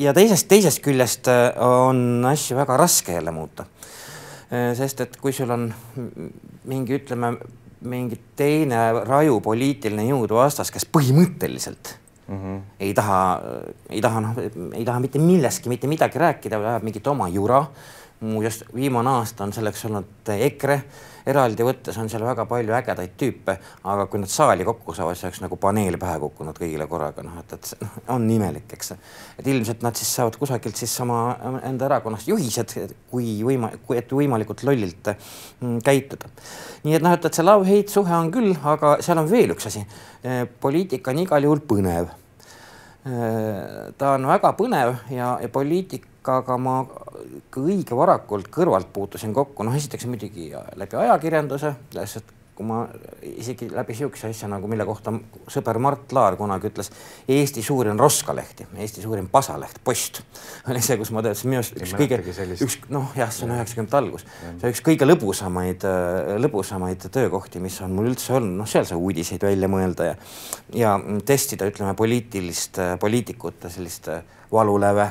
ja 0.00 0.14
teisest, 0.16 0.48
teisest 0.48 0.82
küljest 0.84 1.28
äh, 1.28 1.50
on 1.60 2.24
asju 2.28 2.56
väga 2.58 2.78
raske 2.80 3.18
jälle 3.18 3.34
muuta. 3.34 3.68
sest 4.48 5.00
et 5.04 5.16
kui 5.20 5.32
sul 5.36 5.50
on 5.52 5.66
mingi, 6.64 6.94
ütleme, 6.96 7.34
mingi 7.80 8.18
teine 8.36 9.04
raju 9.06 9.40
poliitiline 9.44 10.08
jõud 10.08 10.32
vastas, 10.34 10.70
kes 10.74 10.86
põhimõtteliselt 10.86 11.94
mm 12.28 12.38
-hmm. 12.38 12.60
ei 12.80 12.94
taha, 12.94 13.20
ei 13.90 14.00
taha 14.00 14.20
noh, 14.20 14.40
ei 14.72 14.84
taha 14.84 15.00
mitte 15.00 15.18
millestki 15.18 15.68
mitte 15.68 15.86
midagi 15.86 16.18
rääkida, 16.18 16.58
ajab 16.58 16.82
mingit 16.82 17.06
oma 17.06 17.28
jura 17.28 17.64
muuseas, 18.20 18.64
viimane 18.74 19.10
aasta 19.10 19.44
on 19.44 19.52
selleks 19.52 19.84
olnud 19.84 20.32
EKRE 20.38 20.82
eraldi 21.28 21.66
võttes 21.66 21.96
on 22.00 22.10
seal 22.10 22.24
väga 22.26 22.46
palju 22.48 22.74
ägedaid 22.78 23.14
tüüpe, 23.20 23.56
aga 23.88 24.06
kui 24.10 24.22
nad 24.22 24.32
saali 24.32 24.66
kokku 24.66 24.94
saavad, 24.96 25.18
siis 25.18 25.28
oleks 25.28 25.42
nagu 25.44 25.58
paneel 25.60 25.98
pähe 26.00 26.18
kukkunud 26.22 26.58
kõigile 26.58 26.88
korraga, 26.90 27.24
noh, 27.26 27.38
et, 27.42 27.56
et 27.56 27.72
noh, 27.84 27.96
on 28.16 28.28
imelik, 28.32 28.68
eks. 28.76 28.94
et 29.38 29.50
ilmselt 29.54 29.84
nad 29.86 29.98
siis 29.98 30.12
saavad 30.20 30.38
kusagilt 30.40 30.78
siis 30.80 30.94
oma 31.04 31.20
enda 31.68 31.88
erakonnast 31.88 32.30
juhised, 32.30 32.76
kui 33.10 33.38
võima-, 33.46 33.74
kui, 33.86 33.98
et 34.00 34.14
võimalikult 34.20 34.64
lollilt 34.68 35.12
mm, 35.14 35.82
käituda. 35.86 36.30
nii 36.86 36.98
et 36.98 37.04
noh, 37.04 37.16
et, 37.18 37.28
et 37.28 37.40
see 37.40 37.46
love-hate 37.46 37.98
suhe 37.98 38.16
on 38.22 38.32
küll, 38.34 38.54
aga 38.74 38.96
seal 39.04 39.20
on 39.20 39.30
veel 39.30 39.56
üks 39.56 39.68
asi. 39.70 39.84
poliitika 40.60 41.12
on 41.12 41.22
igal 41.22 41.44
juhul 41.46 41.60
põnev 41.68 42.08
ta 43.98 44.14
on 44.16 44.26
väga 44.28 44.52
põnev 44.58 44.94
ja, 45.14 45.36
ja 45.42 45.48
poliitikaga 45.52 46.58
ma 46.60 46.80
õige 47.58 47.96
varakult 47.96 48.50
kõrvalt 48.52 48.92
puutusin 48.92 49.34
kokku, 49.36 49.66
noh, 49.66 49.76
esiteks 49.76 50.08
muidugi 50.10 50.50
läbi 50.78 51.00
ajakirjanduse, 51.04 51.74
sest 52.04 52.34
kui 52.58 52.66
ma 52.66 52.80
isegi 53.22 53.68
läbi 53.70 53.94
niisuguse 53.94 54.32
asja 54.32 54.48
nagu, 54.50 54.66
mille 54.70 54.82
kohta 54.86 55.12
sõber 55.52 55.78
Mart 55.82 56.10
Laar 56.16 56.34
kunagi 56.38 56.66
ütles, 56.72 56.90
Eesti 57.30 57.62
suurim 57.62 58.00
roskalehti, 58.00 58.66
Eesti 58.82 59.04
suurim 59.04 59.28
pasaleht, 59.30 59.78
Post. 59.86 60.24
Oli 60.70 60.82
see, 60.82 60.96
kus 60.98 61.12
ma 61.14 61.22
töötasin, 61.22 61.52
minu 61.52 61.60
arust 61.60 61.78
üks 61.78 61.94
kõige, 62.00 62.18
üks 62.66 62.78
noh, 62.90 63.12
jah, 63.18 63.30
see 63.34 63.46
on 63.46 63.54
üheksakümnendate 63.54 64.00
algus, 64.00 64.26
see 64.58 64.72
üks 64.74 64.82
kõige 64.90 65.06
lõbusamaid, 65.06 65.86
lõbusamaid 66.42 67.06
töökohti, 67.14 67.62
mis 67.62 67.78
on 67.86 67.94
mul 67.94 68.10
üldse 68.10 68.34
olnud, 68.40 68.58
noh, 68.64 68.70
seal 68.70 68.88
sai 68.90 68.98
uudiseid 68.98 69.46
välja 69.46 69.70
mõelda 69.70 70.10
ja 70.10 70.18
ja 70.74 70.96
testida, 71.26 71.70
ütleme, 71.70 71.94
poliitilist, 71.96 72.82
poliitikute 73.00 73.70
sellist 73.70 74.10
valuläve 74.50 75.06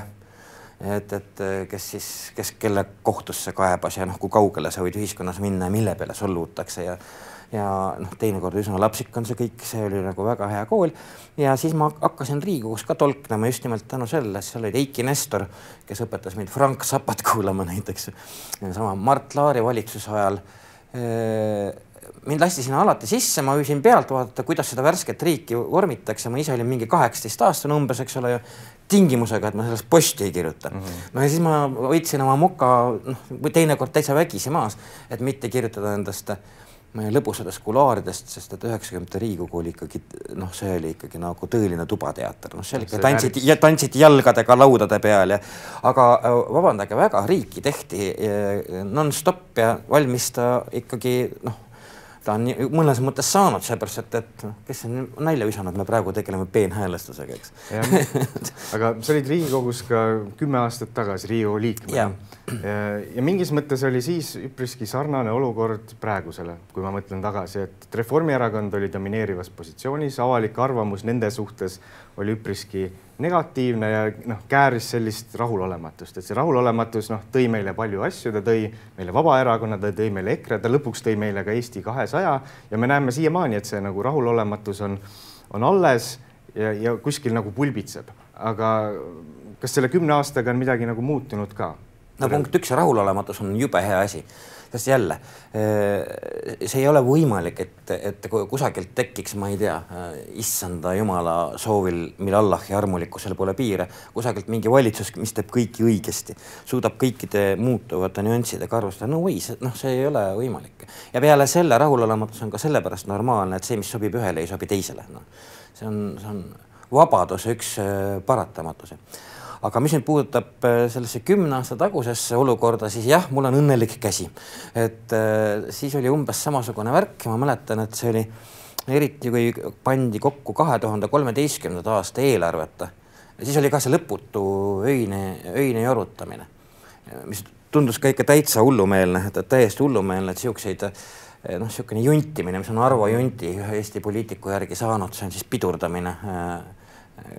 et, 0.81 1.13
et 1.13 1.41
kes 1.69 1.91
siis, 1.95 2.09
kes 2.35 2.51
kelle 2.59 2.85
kohtusse 3.03 3.53
kaebas 3.57 3.97
ja 3.97 4.05
noh, 4.05 4.19
kui 4.21 4.29
kaugele 4.33 4.71
sa 4.71 4.85
võid 4.85 4.99
ühiskonnas 4.99 5.41
minna 5.43 5.69
ja 5.69 5.73
mille 5.73 5.95
peale 5.97 6.13
solvutakse 6.17 6.85
ja 6.85 6.97
ja 7.51 7.65
noh, 7.99 8.11
teinekord 8.19 8.57
üsna 8.59 8.79
lapsik 8.81 9.15
on 9.17 9.25
see 9.27 9.37
kõik, 9.39 9.61
see 9.63 9.85
oli 9.87 10.01
nagu 10.03 10.25
väga 10.27 10.49
hea 10.51 10.65
kool. 10.67 10.91
Ja 11.39 11.53
siis 11.59 11.75
ma 11.77 11.89
hakkasin 11.93 12.41
Riigikogus 12.43 12.83
ka 12.87 12.97
tolknema 12.99 13.47
just 13.47 13.63
nimelt 13.63 13.87
tänu 13.87 14.07
sellele, 14.09 14.41
seal 14.43 14.67
oli 14.67 14.81
Eiki 14.81 15.05
Nestor, 15.07 15.45
kes 15.87 16.03
õpetas 16.03 16.35
mind 16.35 16.51
Frank 16.51 16.83
Zappat 16.87 17.23
kuulama 17.27 17.63
näiteks, 17.69 18.09
sama 18.75 18.95
Mart 18.95 19.37
Laari 19.39 19.63
valitsuse 19.63 20.11
ajal 20.11 20.41
mind 22.27 22.43
lasti 22.43 22.63
sinna 22.65 22.81
alati 22.83 23.07
sisse, 23.09 23.43
ma 23.45 23.55
võisin 23.57 23.81
pealt 23.83 24.11
vaadata, 24.13 24.45
kuidas 24.47 24.69
seda 24.71 24.83
värsket 24.85 25.23
riiki 25.23 25.57
vormitakse, 25.57 26.31
ma 26.33 26.41
ise 26.41 26.53
olin 26.55 26.67
mingi 26.67 26.87
kaheksateistaastane 26.91 27.75
umbes, 27.75 28.03
eks 28.03 28.19
ole 28.21 28.35
ju, 28.35 28.43
tingimusega, 28.91 29.51
et 29.51 29.57
ma 29.59 29.65
sellest 29.67 29.87
posti 29.89 30.27
ei 30.27 30.31
kirjuta 30.35 30.69
mm. 30.69 30.83
-hmm. 30.83 31.09
no 31.13 31.23
ja 31.23 31.29
siis 31.31 31.43
ma 31.43 31.65
võtsin 31.67 32.23
oma 32.23 32.35
moka, 32.39 32.69
noh, 33.05 33.25
teinekord 33.53 33.91
täitsa 33.91 34.15
vägisi 34.15 34.49
maas, 34.53 34.77
et 35.09 35.19
mitte 35.19 35.49
kirjutada 35.49 35.93
endast 35.95 36.31
lõbusatest 36.97 37.61
kuluaaridest, 37.61 38.29
sest 38.31 38.53
et 38.55 38.63
üheksakümnendate 38.63 39.19
Riigikogu 39.21 39.59
oli 39.59 39.69
ikkagi 39.69 39.99
noh, 40.39 40.49
see 40.55 40.71
oli 40.79 40.93
ikkagi 40.95 41.19
nagu 41.21 41.49
tõeline 41.51 41.85
tubateater, 41.85 42.55
noh, 42.57 42.65
seal 42.65 42.87
ikka 42.87 42.97
tantsiti 43.03 43.43
ja 43.45 43.57
tantsiti 43.61 43.99
jalgadega 43.99 44.57
laudade 44.57 44.99
peal 45.03 45.35
ja 45.35 45.39
aga 45.83 46.07
äh, 46.15 46.39
vabandage 46.57 46.97
väga, 46.97 47.25
riiki 47.29 47.61
tehti 47.61 48.09
äh, 48.09 48.81
nonstop 48.83 49.57
ja 49.57 49.77
valmis 49.89 50.31
ta 50.31 50.49
ikkagi 50.71 51.15
noh 51.43 51.66
ta 52.27 52.35
on 52.35 52.47
mõnes 52.75 52.99
mõttes 53.03 53.29
saanud, 53.31 53.63
seepärast 53.63 54.01
et, 54.03 54.17
et 54.19 54.45
kes 54.67 54.83
on 54.89 54.97
nalja 55.23 55.47
visanud, 55.47 55.77
me 55.79 55.85
praegu 55.87 56.11
tegeleme 56.15 56.47
peenhäälestusega, 56.51 57.37
eks. 57.37 57.53
aga 58.75 58.95
sa 58.99 59.15
olid 59.15 59.31
Riigikogus 59.31 59.85
ka 59.87 60.03
kümme 60.39 60.59
aastat 60.65 60.91
tagasi 60.97 61.31
Riigikogu 61.31 61.63
liikmena. 61.63 62.09
Ja, 62.47 62.75
ja 63.11 63.23
mingis 63.25 63.49
mõttes 63.51 63.81
oli 63.83 63.99
siis 63.99 64.29
üpriski 64.39 64.87
sarnane 64.87 65.33
olukord 65.35 65.91
praegusele, 65.99 66.53
kui 66.71 66.83
ma 66.83 66.93
mõtlen 66.95 67.19
tagasi, 67.19 67.65
et 67.67 67.87
Reformierakond 67.99 68.77
oli 68.77 68.87
domineerivas 68.91 69.49
positsioonis, 69.51 70.15
avalik 70.23 70.55
arvamus 70.63 71.03
nende 71.03 71.27
suhtes 71.33 71.75
oli 72.15 72.37
üpriski 72.37 72.85
negatiivne 73.19 73.89
ja 73.91 74.05
noh, 74.31 74.45
kääris 74.47 74.87
sellist 74.93 75.35
rahulolematust, 75.35 76.21
et 76.21 76.23
see 76.23 76.37
rahulolematus 76.37 77.09
noh, 77.11 77.25
tõi 77.33 77.49
meile 77.51 77.73
palju 77.75 78.05
asju, 78.07 78.31
ta 78.37 78.41
tõi 78.45 78.69
meile 78.95 79.15
Vabaerakonna, 79.17 79.79
ta 79.81 79.91
tõi 79.97 80.07
meile 80.15 80.37
EKRE, 80.37 80.61
ta 80.63 80.71
lõpuks 80.71 81.03
tõi 81.03 81.17
meile 81.19 81.43
ka 81.43 81.51
Eesti 81.51 81.83
kahesaja 81.83 82.37
ja 82.71 82.79
me 82.79 82.87
näeme 82.87 83.11
siiamaani, 83.11 83.59
et 83.59 83.67
see 83.67 83.81
nagu 83.83 84.05
rahulolematus 84.07 84.79
on, 84.87 84.95
on 85.51 85.67
alles 85.67 86.13
ja, 86.55 86.71
ja 86.71 86.95
kuskil 87.03 87.35
nagu 87.35 87.51
pulbitseb, 87.51 88.07
aga 88.39 88.71
kas 89.59 89.75
selle 89.75 89.91
kümne 89.91 90.15
aastaga 90.15 90.55
on 90.55 90.63
midagi 90.63 90.87
nagu 90.87 91.03
muutunud 91.03 91.51
ka? 91.57 91.73
No 92.19 92.29
punkt 92.29 92.55
üks, 92.59 92.71
rahulolematus 92.75 93.41
on 93.45 93.55
jube 93.59 93.81
hea 93.83 93.99
asi 94.03 94.23
sest 94.71 94.87
jälle 94.87 95.19
see 96.65 96.81
ei 96.81 96.87
ole 96.89 97.01
võimalik, 97.05 97.59
et, 97.63 97.91
et 97.95 98.27
kusagilt 98.49 98.91
tekiks, 98.95 99.35
ma 99.39 99.49
ei 99.51 99.57
tea, 99.59 99.75
issanda 100.39 100.93
jumala 100.97 101.35
soovil, 101.59 102.01
mil 102.23 102.35
Allahi 102.37 102.75
armulikkusel 102.77 103.35
pole 103.39 103.55
piire, 103.57 103.87
kusagilt 104.13 104.49
mingi 104.51 104.71
valitsus, 104.71 105.13
mis 105.17 105.33
teeb 105.35 105.49
kõiki 105.53 105.85
õigesti, 105.87 106.35
suudab 106.67 106.97
kõikide 107.01 107.45
muutuvate 107.61 108.25
nüanssidega 108.27 108.79
arvestada, 108.81 109.09
no 109.13 109.21
või, 109.23 109.39
noh, 109.63 109.75
see 109.77 109.95
ei 109.95 110.05
ole 110.09 110.25
võimalik. 110.37 110.87
ja 111.13 111.23
peale 111.23 111.47
selle 111.47 111.79
rahulolematus 111.79 112.43
on 112.45 112.51
ka 112.53 112.61
sellepärast 112.61 113.09
normaalne, 113.09 113.57
et 113.57 113.67
see, 113.67 113.79
mis 113.79 113.91
sobib 113.91 114.19
ühele, 114.19 114.43
ei 114.43 114.51
sobi 114.51 114.69
teisele, 114.69 115.07
noh. 115.13 115.25
see 115.73 115.87
on, 115.87 116.03
see 116.21 116.33
on 116.33 116.43
vabaduse 116.91 117.55
üks 117.55 117.73
paratamatusi 118.25 118.99
aga 119.67 119.81
mis 119.83 119.93
nüüd 119.95 120.05
puudutab 120.07 120.65
äh, 120.67 120.85
sellesse 120.91 121.21
kümne 121.27 121.59
aasta 121.59 121.77
tagusesse 121.79 122.37
olukorda, 122.39 122.89
siis 122.93 123.07
jah, 123.09 123.27
mul 123.33 123.49
on 123.49 123.59
õnnelik 123.59 123.97
käsi. 124.01 124.29
et 124.75 125.13
äh, 125.15 125.67
siis 125.75 125.95
oli 125.99 126.11
umbes 126.11 126.43
samasugune 126.47 126.93
värk 126.95 127.25
ja 127.25 127.33
ma 127.33 127.41
mäletan, 127.45 127.83
et 127.83 127.97
see 127.97 128.11
oli 128.13 128.23
eriti, 128.87 129.31
kui 129.33 129.51
pandi 129.83 130.19
kokku 130.23 130.55
kahe 130.55 130.79
tuhande 130.79 131.09
kolmeteistkümnenda 131.11 131.97
aasta 131.99 132.23
eelarvet, 132.23 132.87
siis 133.41 133.59
oli 133.59 133.71
ka 133.73 133.81
see 133.83 133.91
lõputu 133.91 134.43
öine, 134.87 135.21
öine 135.51 135.83
jorutamine, 135.83 136.47
mis 137.27 137.43
tundus 137.71 137.99
ka 137.99 138.13
ikka 138.13 138.23
täitsa 138.31 138.63
hullumeelne, 138.63 139.27
täiesti 139.43 139.83
hullumeelne, 139.83 140.31
et 140.31 140.43
siukseid 140.45 140.87
noh, 140.87 141.67
niisugune 141.67 142.01
juntimine, 142.05 142.61
mis 142.61 142.71
on 142.71 142.79
Arvo 142.83 143.07
Junti 143.11 143.51
ühe 143.59 143.77
Eesti 143.81 144.01
poliitiku 144.03 144.55
järgi 144.55 144.75
saanud, 144.75 145.13
see 145.13 145.27
on 145.27 145.35
siis 145.35 145.45
pidurdamine 145.51 146.15
äh, 146.15 146.76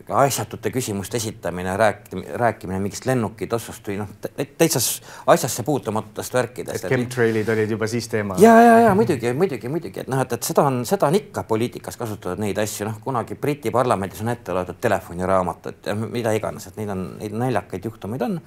ka 0.06 0.22
asjatute 0.24 0.70
küsimuste 0.74 1.16
esitamine, 1.16 1.76
rääkimine, 1.76 2.32
rääkimine 2.40 2.78
mingist 2.82 3.06
lennukitossust 3.06 3.88
või 3.88 3.98
noh, 4.00 4.10
täitsa 4.58 4.80
asjasse 5.26 5.62
puutumatutest 5.62 6.34
värkidest. 6.34 6.84
et 6.84 6.92
chemtrailid 6.92 7.48
olid 7.54 7.70
juba 7.76 7.86
siis 7.90 8.08
teema? 8.08 8.36
ja, 8.42 8.54
ja, 8.62 8.74
ja 8.88 8.94
muidugi, 8.98 9.32
muidugi, 9.32 9.70
muidugi, 9.72 10.02
et 10.02 10.10
noh, 10.10 10.22
et, 10.24 10.34
et 10.34 10.50
seda 10.50 10.66
on, 10.70 10.82
seda 10.88 11.08
on 11.08 11.18
ikka 11.18 11.44
poliitikas 11.48 11.96
kasutatud 12.00 12.42
neid 12.42 12.58
asju, 12.58 12.88
noh, 12.88 12.98
kunagi 13.04 13.38
Briti 13.38 13.70
parlamendis 13.74 14.24
on 14.24 14.34
ette 14.34 14.56
loetud 14.56 14.80
telefoniraamatut 14.80 15.90
ja 15.92 15.96
mida 15.98 16.34
iganes, 16.36 16.68
et 16.70 16.80
neid 16.80 16.94
on, 16.94 17.08
neid 17.22 17.38
naljakaid 17.46 17.90
juhtumeid 17.90 18.26
on 18.26 18.40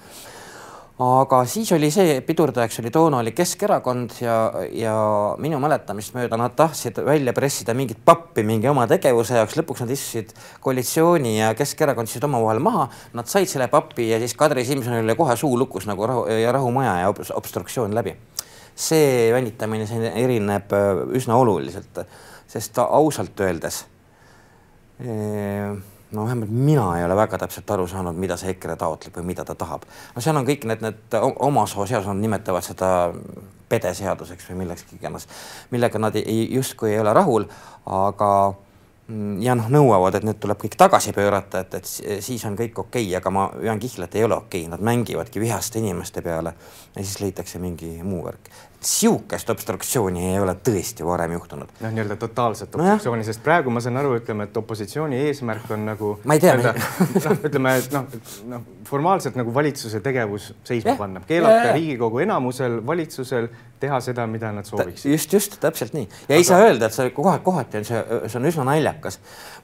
aga 1.02 1.40
siis 1.50 1.72
oli 1.74 1.90
see, 1.94 2.20
pidurdajaks 2.26 2.80
oli 2.82 2.92
toona 2.94 3.22
oli 3.24 3.32
Keskerakond 3.34 4.20
ja, 4.22 4.36
ja 4.76 4.96
minu 5.42 5.58
mäletamist 5.64 6.14
mööda 6.14 6.38
nad 6.38 6.54
tahtsid 6.58 7.00
välja 7.06 7.34
pressida 7.34 7.74
mingit 7.78 8.04
pappi 8.06 8.44
mingi 8.46 8.70
oma 8.70 8.86
tegevuse 8.90 9.40
jaoks, 9.40 9.56
lõpuks 9.58 9.82
nad 9.82 9.94
istusid 9.96 10.34
koalitsiooni 10.62 11.38
ja 11.40 11.54
Keskerakond 11.58 12.10
istusid 12.12 12.28
omavahel 12.28 12.62
maha, 12.64 12.88
nad 13.18 13.30
said 13.32 13.50
selle 13.50 13.70
papi 13.72 14.12
ja 14.12 14.20
siis 14.22 14.36
Kadri 14.38 14.66
Simsonil 14.68 15.08
oli 15.08 15.18
kohe 15.18 15.38
suu 15.40 15.58
lukus 15.58 15.88
nagu 15.90 16.10
rahu 16.10 16.28
ja 16.30 16.52
rahumaja 16.54 16.98
ja 17.06 17.14
obstruktsioon 17.40 17.96
läbi. 17.98 18.16
see 18.76 19.34
venitamine 19.34 19.86
siin 19.86 20.06
erineb 20.08 20.72
äh, 20.74 21.02
üsna 21.18 21.36
oluliselt, 21.38 22.00
sest 22.50 22.78
ausalt 22.80 23.40
öeldes 23.44 23.84
ee, 25.04 25.76
no 26.12 26.26
vähemalt 26.26 26.50
mina 26.52 26.86
ei 26.98 27.06
ole 27.06 27.16
väga 27.16 27.38
täpselt 27.42 27.72
aru 27.72 27.88
saanud, 27.88 28.18
mida 28.20 28.38
see 28.38 28.52
EKRE 28.56 28.76
taotleb 28.80 29.20
või 29.20 29.30
mida 29.32 29.46
ta 29.48 29.56
tahab. 29.56 29.86
no 30.16 30.22
seal 30.22 30.38
on 30.38 30.48
kõik 30.48 30.66
need, 30.70 30.84
need 30.84 31.20
oma 31.40 31.66
soo 31.68 31.86
seadused 31.86 32.20
nimetavad 32.20 32.66
seda 32.66 32.90
pedeseaduseks 33.72 34.50
või 34.50 34.64
millekski 34.64 34.98
iganes, 35.00 35.28
millega 35.72 36.00
nad 36.00 36.18
ei, 36.20 36.44
justkui 36.56 36.92
ei 36.92 37.00
ole 37.00 37.14
rahul, 37.16 37.48
aga 37.86 38.32
ja 39.44 39.56
noh, 39.58 39.70
nõuavad, 39.74 40.18
et 40.18 40.28
need 40.28 40.40
tuleb 40.42 40.60
kõik 40.64 40.78
tagasi 40.80 41.14
pöörata, 41.16 41.66
et, 41.66 41.80
et 41.82 42.22
siis 42.24 42.44
on 42.48 42.58
kõik 42.60 42.84
okei 42.86 43.08
okay,, 43.08 43.16
aga 43.20 43.34
ma 43.34 43.48
vean 43.56 43.80
kihla, 43.82 44.10
et 44.10 44.20
ei 44.20 44.28
ole 44.28 44.38
okei 44.40 44.66
okay., 44.66 44.74
nad 44.74 44.84
mängivadki 44.92 45.44
vihaste 45.44 45.80
inimeste 45.80 46.24
peale 46.26 46.56
ja 46.96 47.04
siis 47.04 47.20
leitakse 47.24 47.62
mingi 47.64 47.98
muu 48.04 48.26
värk 48.26 48.52
sihukest 48.82 49.50
obstruktsiooni 49.50 50.24
ei 50.34 50.40
ole 50.40 50.56
tõesti 50.66 51.06
varem 51.06 51.36
juhtunud. 51.36 51.70
noh, 51.80 51.92
nii-öelda 51.94 52.16
totaalset 52.18 52.76
obstruktsiooni 52.76 53.22
no,, 53.22 53.26
sest 53.28 53.44
praegu 53.46 53.70
ma 53.70 53.82
saan 53.84 54.00
aru, 54.02 54.16
ütleme, 54.18 54.48
et 54.50 54.58
opositsiooni 54.58 55.20
eesmärk 55.28 55.70
on 55.72 55.86
nagu. 55.86 56.14
ma 56.26 56.38
ei 56.38 56.42
tea. 56.42 56.56
noh, 56.66 57.36
ütleme, 57.46 57.76
et 57.78 57.94
noh, 57.94 58.08
noh 58.50 58.64
formaalselt 58.90 59.38
nagu 59.38 59.54
valitsuse 59.54 60.02
tegevus 60.04 60.52
seisma 60.68 60.96
panna, 60.98 61.22
keelata 61.28 61.76
Riigikogu 61.76 62.24
enamusel 62.26 62.80
valitsusel 62.88 63.52
teha 63.82 64.00
seda, 64.02 64.26
mida 64.30 64.52
nad 64.54 64.66
sooviks. 64.66 65.06
just, 65.06 65.34
just 65.34 65.60
täpselt 65.62 65.94
nii 65.94 66.08
ja 66.08 66.26
Aga... 66.26 66.40
ei 66.40 66.48
saa 66.48 66.66
öelda, 66.66 66.90
et 66.90 66.98
see 66.98 67.14
kohati 67.14 67.82
on 67.82 67.86
see, 67.88 68.02
see 68.26 68.42
on 68.42 68.50
üsna 68.50 68.66
naljakas 68.68 69.01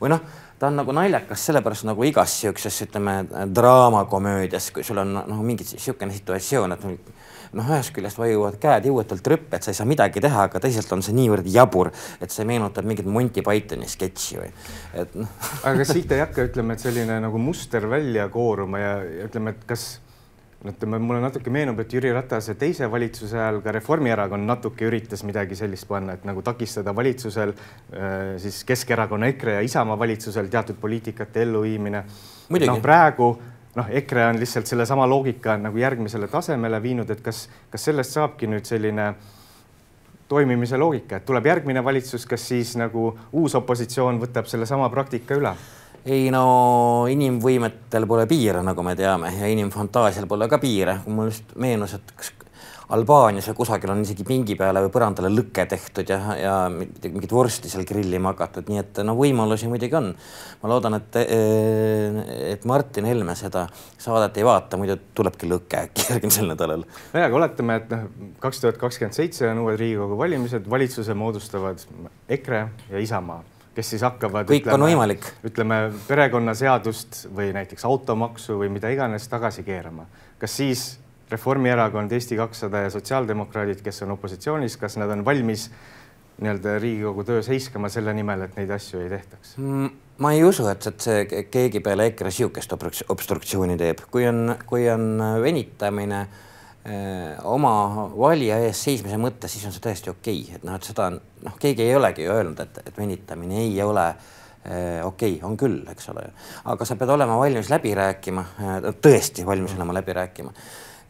või 0.01 0.13
noh 0.15 0.25
ta 0.59 0.67
on 0.67 0.79
nagu 0.79 0.93
naljakas 0.95 1.45
sellepärast 1.49 1.85
nagu 1.85 2.03
igas 2.07 2.33
siukses, 2.41 2.81
ütleme 2.87 3.19
draamakomöödias, 3.55 4.71
kui 4.73 4.83
sul 4.83 4.97
on 5.03 5.13
noh, 5.19 5.41
mingi 5.45 5.65
niisugune 5.67 6.15
situatsioon, 6.15 6.73
et 6.73 6.87
noh, 7.57 7.69
ühest 7.69 7.93
küljest 7.95 8.17
vajuvad 8.19 8.57
käed 8.61 8.87
jõuetult 8.89 9.29
rüppe, 9.33 9.57
et 9.57 9.65
sa 9.65 9.71
ei 9.71 9.77
saa 9.77 9.87
midagi 9.89 10.23
teha, 10.23 10.47
aga 10.49 10.61
teisalt 10.63 10.91
on 10.95 11.05
see 11.05 11.15
niivõrd 11.17 11.47
jabur, 11.53 11.91
et 12.21 12.33
see 12.33 12.47
meenutab 12.49 12.89
mingit 12.89 13.05
Monty 13.05 13.45
Pythoni 13.45 13.89
sketši 13.91 14.41
või, 14.41 14.49
et 15.03 15.15
noh. 15.19 15.37
aga 15.69 15.87
siit 15.87 16.11
ei 16.15 16.25
hakka, 16.25 16.49
ütleme, 16.49 16.73
et 16.73 16.85
selline 16.87 17.21
nagu 17.23 17.41
muster 17.41 17.85
välja 17.89 18.27
kooruma 18.33 18.81
ja 18.81 18.97
ütleme, 19.27 19.53
et 19.53 19.69
kas 19.69 19.87
ütleme, 20.65 20.97
mulle 20.99 21.21
natuke 21.21 21.51
meenub, 21.53 21.79
et 21.83 21.93
Jüri 21.93 22.09
Ratase 22.15 22.55
teise 22.57 22.87
valitsuse 22.91 23.37
ajal 23.37 23.59
ka 23.61 23.73
Reformierakond 23.75 24.47
natuke 24.49 24.87
üritas 24.87 25.21
midagi 25.27 25.55
sellist 25.55 25.85
panna, 25.87 26.15
et 26.17 26.25
nagu 26.25 26.41
takistada 26.41 26.95
valitsusel 26.95 27.53
siis 28.41 28.63
Keskerakonna, 28.65 29.29
EKRE 29.35 29.59
ja 29.59 29.67
Isamaa 29.67 29.99
valitsusel 29.99 30.49
teatud 30.49 30.79
poliitikate 30.81 31.45
elluviimine. 31.45 32.03
noh, 32.49 32.81
praegu 32.81 33.29
noh, 33.77 33.89
EKRE 34.01 34.25
on 34.31 34.39
lihtsalt 34.41 34.67
sellesama 34.67 35.05
loogika 35.09 35.57
nagu 35.61 35.77
järgmisele 35.77 36.27
tasemele 36.27 36.81
viinud, 36.83 37.09
et 37.13 37.21
kas, 37.21 37.45
kas 37.69 37.89
sellest 37.89 38.17
saabki 38.17 38.49
nüüd 38.49 38.65
selline 38.65 39.11
toimimise 40.27 40.77
loogika, 40.77 41.19
et 41.19 41.25
tuleb 41.25 41.45
järgmine 41.45 41.83
valitsus, 41.83 42.25
kas 42.27 42.47
siis 42.49 42.75
nagu 42.79 43.11
uus 43.31 43.55
opositsioon 43.55 44.19
võtab 44.23 44.49
sellesama 44.49 44.89
praktika 44.89 45.37
üle? 45.37 45.53
Ei 46.07 46.31
no 46.31 47.05
inimvõimetel 47.11 48.07
pole 48.07 48.25
piire, 48.29 48.63
nagu 48.63 48.83
me 48.85 48.95
teame 48.95 49.33
ja 49.35 49.51
inimfantaasial 49.51 50.27
pole 50.29 50.47
ka 50.51 50.59
piire, 50.61 51.01
kui 51.03 51.15
mul 51.15 51.31
just 51.31 51.55
meenus, 51.59 51.97
et 51.97 52.13
kas 52.15 52.31
Albaanias 52.87 53.49
või 53.49 53.57
kusagil 53.57 53.91
on 53.91 53.99
isegi 53.99 54.23
pingi 54.23 54.55
peale 54.55 54.79
või 54.85 54.91
põrandale 54.93 55.27
lõke 55.27 55.65
tehtud 55.67 56.07
ja, 56.07 56.19
ja 56.39 56.53
mingit 56.71 57.33
vorsti 57.35 57.67
seal 57.67 57.83
grillima 57.87 58.31
hakatud, 58.31 58.69
nii 58.71 58.79
et 58.79 59.01
no 59.03 59.17
võimalusi 59.17 59.67
muidugi 59.67 59.97
on. 59.99 60.13
ma 60.61 60.71
loodan, 60.71 60.95
et, 60.95 61.17
et 62.53 62.63
Martin 62.69 63.09
Helme 63.09 63.35
seda 63.35 63.65
saadet 63.99 64.39
ei 64.39 64.47
vaata, 64.47 64.79
muidu 64.79 64.95
tulebki 65.19 65.51
lõke 65.51 65.83
äkki 65.89 66.07
järgmisel 66.13 66.47
nädalal. 66.53 66.87
nojah, 67.11 67.27
aga 67.27 67.39
oletame, 67.41 67.77
et 67.81 67.91
noh, 67.91 68.07
kaks 68.39 68.63
tuhat 68.63 68.79
kakskümmend 68.79 69.19
seitse 69.19 69.51
on 69.51 69.65
uued 69.65 69.75
Riigikogu 69.83 70.23
valimised, 70.23 70.71
valitsuse 70.71 71.17
moodustavad 71.25 71.83
EKRE 72.39 72.63
ja 72.87 73.03
Isamaa 73.03 73.43
kes 73.77 73.93
siis 73.93 74.05
hakkavad. 74.05 74.47
kõik 74.49 74.65
ütleme, 74.65 74.77
on 74.77 74.89
võimalik. 74.89 75.27
ütleme 75.45 75.81
perekonnaseadust 76.07 77.27
või 77.35 77.51
näiteks 77.53 77.85
automaksu 77.85 78.57
või 78.63 78.71
mida 78.73 78.89
iganes 78.93 79.27
tagasi 79.29 79.65
keerama. 79.67 80.07
kas 80.41 80.57
siis 80.57 80.87
Reformierakond, 81.27 82.11
Eesti 82.15 82.37
kakssada 82.39 82.85
ja 82.85 82.89
sotsiaaldemokraadid, 82.89 83.81
kes 83.83 84.01
on 84.05 84.13
opositsioonis, 84.15 84.77
kas 84.79 84.95
nad 84.97 85.11
on 85.11 85.25
valmis 85.27 85.67
nii-öelda 86.39 86.77
Riigikogu 86.79 87.25
töös 87.27 87.49
heiskama 87.51 87.89
selle 87.91 88.13
nimel, 88.15 88.45
et 88.45 88.55
neid 88.55 88.71
asju 88.71 89.01
ei 89.03 89.09
tehtaks? 89.11 89.57
Mm, 89.59 89.89
ma 90.23 90.31
ei 90.31 90.43
usu, 90.47 90.63
et, 90.71 90.87
et 90.87 91.03
see 91.03 91.43
keegi 91.51 91.81
peale 91.83 92.07
EKRE 92.13 92.31
sihukest 92.31 92.73
obstruktsiooni 93.09 93.75
teeb, 93.77 94.05
kui 94.11 94.27
on, 94.29 94.55
kui 94.69 94.87
on 94.89 95.19
venitamine 95.43 96.21
oma 97.43 98.07
valija 98.15 98.61
ees 98.63 98.79
seismise 98.85 99.19
mõttes, 99.19 99.51
siis 99.51 99.65
on 99.67 99.75
see 99.75 99.83
täiesti 99.83 100.11
okei 100.13 100.41
okay., 100.43 100.55
et 100.55 100.65
noh, 100.67 100.77
et 100.77 100.87
seda 100.87 101.09
noh, 101.11 101.55
keegi 101.59 101.83
ei 101.83 101.95
olegi 101.97 102.27
öelnud, 102.31 102.59
et, 102.63 102.81
et 102.85 102.97
venitamine 102.97 103.59
ei 103.65 103.75
ole 103.83 104.05
äh, 104.07 105.03
okei 105.03 105.37
okay,, 105.37 105.43
on 105.47 105.57
küll, 105.59 105.81
eks 105.91 106.11
ole, 106.13 106.27
aga 106.71 106.87
sa 106.87 106.95
pead 106.99 107.11
olema 107.17 107.35
valmis 107.39 107.71
läbi 107.73 107.91
rääkima, 107.97 108.45
äh, 108.63 108.77
tõesti 109.03 109.45
valmis 109.47 109.75
olema 109.75 109.97
läbi 109.99 110.15
rääkima 110.15 110.53